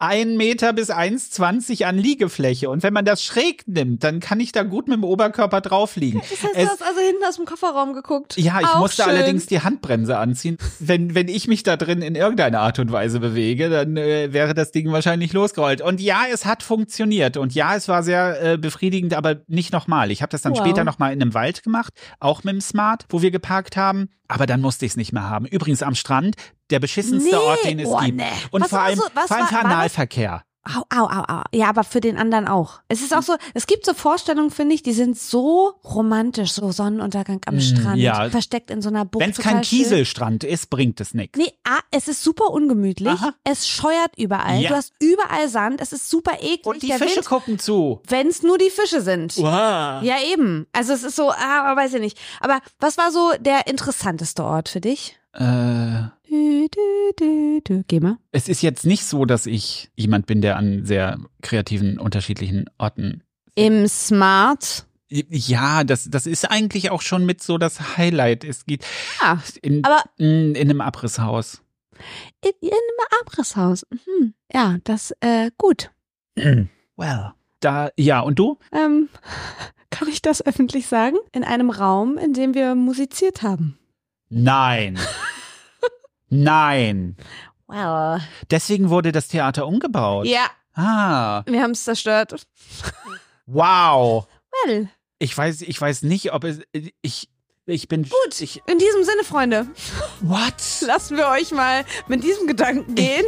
[0.00, 2.70] ein Meter bis 1,20 an Liegefläche.
[2.70, 5.96] Und wenn man das schräg nimmt, dann kann ich da gut mit dem Oberkörper drauf
[5.96, 6.20] liegen.
[6.20, 8.36] Das heißt, Es- du hast also hinten aus dem Kofferraum geguckt.
[8.36, 9.10] ja, ich Auch musste schön.
[9.12, 10.56] allerdings die Handbremse anziehen.
[10.78, 14.54] Wenn, wenn ich mich da drin in irgendeiner Art und Weise bewege, dann äh, wäre
[14.54, 15.80] das Ding wahrscheinlich losgerollt.
[15.80, 17.36] Und ja, es hat funktioniert.
[17.36, 20.10] Und ja, es war sehr äh, befriedigend, aber nicht nochmal.
[20.10, 20.60] Ich habe das dann Wow.
[20.60, 24.08] später nochmal in einem Wald gemacht, auch mit dem Smart, wo wir geparkt haben.
[24.28, 25.46] Aber dann musste ich es nicht mehr haben.
[25.46, 26.36] Übrigens am Strand,
[26.70, 28.16] der beschissenste Nee, Ort, den es oh, gibt.
[28.16, 28.24] nee.
[28.50, 30.42] Und Was vor allem, so- vor allem war- Analverkehr.
[30.64, 31.42] Au, au, au, au.
[31.54, 32.80] Ja, aber für den anderen auch.
[32.88, 36.70] Es ist auch so, es gibt so Vorstellungen, finde ich, die sind so romantisch, so
[36.72, 38.28] Sonnenuntergang am Strand, Mm, ja.
[38.28, 39.22] versteckt in so einer Bucht.
[39.24, 39.62] Wenn es kein.
[39.62, 41.38] Kieselstrand ist, bringt es nichts.
[41.38, 43.08] Nee, ah, es ist super ungemütlich.
[43.08, 43.32] Aha.
[43.44, 44.60] Es scheuert überall.
[44.60, 44.68] Ja.
[44.68, 45.80] Du hast überall Sand.
[45.80, 46.66] Es ist super eklig.
[46.66, 48.02] Und die der Fische Wind, gucken zu.
[48.06, 49.38] wenn es nur die Fische sind.
[49.38, 50.02] Wow.
[50.02, 50.66] Ja, eben.
[50.74, 52.18] Also es ist so, ah, weiß ich nicht.
[52.40, 55.18] Aber was war so der interessanteste Ort für dich?
[55.32, 56.68] Äh, Du,
[57.18, 57.84] du, du.
[57.88, 58.18] Geh mal.
[58.32, 63.22] es ist jetzt nicht so, dass ich jemand bin, der an sehr kreativen, unterschiedlichen Orten.
[63.54, 64.86] Im Smart.
[65.08, 68.44] Ja, das, das ist eigentlich auch schon mit so das Highlight.
[68.44, 68.84] Es geht
[69.22, 71.62] Ja, in, aber in, in einem Abrisshaus.
[72.44, 73.86] in, in einem Abrisshaus.
[73.90, 74.34] Mhm.
[74.52, 75.90] Ja, das, äh, gut.
[76.36, 77.32] Well.
[77.60, 78.58] Da, ja, und du?
[78.70, 79.08] Ähm,
[79.90, 81.16] kann ich das öffentlich sagen?
[81.32, 83.78] In einem Raum, in dem wir musiziert haben.
[84.28, 84.98] Nein.
[86.30, 87.16] Nein.
[87.66, 88.20] Well.
[88.50, 90.26] Deswegen wurde das Theater umgebaut.
[90.26, 92.46] Ja, Ah, wir haben es zerstört.
[93.46, 94.26] wow.
[94.64, 94.88] Well.
[95.18, 96.60] Ich weiß, ich weiß nicht, ob es.
[97.02, 97.28] Ich,
[97.66, 98.04] ich bin.
[98.04, 99.66] Gut, Ich, in diesem Sinne, Freunde,
[100.20, 100.54] what?
[100.82, 103.26] lassen wir euch mal mit diesem Gedanken gehen.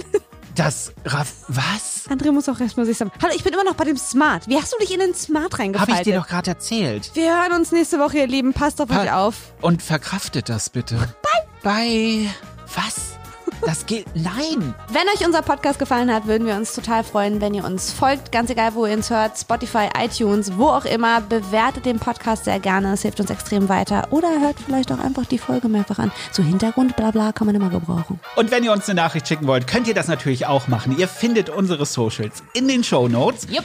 [0.54, 0.92] Das.
[1.04, 2.08] Raff, was?
[2.08, 3.10] André muss auch erstmal sich sagen.
[3.22, 4.46] Hallo, ich bin immer noch bei dem Smart.
[4.48, 5.96] Wie hast du dich in den Smart Habe reingefaltet?
[5.98, 7.10] ich dir doch gerade erzählt.
[7.14, 8.52] Wir hören uns nächste Woche, ihr Lieben.
[8.52, 9.34] Passt auf Pa- euch auf.
[9.60, 10.96] Und verkraftet das bitte.
[10.96, 11.40] Bye.
[11.62, 12.30] Bye.
[12.74, 13.16] Was?
[13.62, 14.06] Das geht.
[14.14, 14.74] Nein.
[14.88, 18.32] Wenn euch unser Podcast gefallen hat, würden wir uns total freuen, wenn ihr uns folgt.
[18.32, 19.38] Ganz egal, wo ihr uns hört.
[19.38, 21.20] Spotify, iTunes, wo auch immer.
[21.20, 22.94] Bewertet den Podcast sehr gerne.
[22.94, 24.08] Es hilft uns extrem weiter.
[24.10, 26.12] Oder hört vielleicht auch einfach die Folge mehrfach an.
[26.32, 28.20] So Hintergrund, bla bla, kann man immer gebrauchen.
[28.36, 30.96] Und wenn ihr uns eine Nachricht schicken wollt, könnt ihr das natürlich auch machen.
[30.98, 33.46] Ihr findet unsere Socials in den Show Notes.
[33.50, 33.64] Jupp.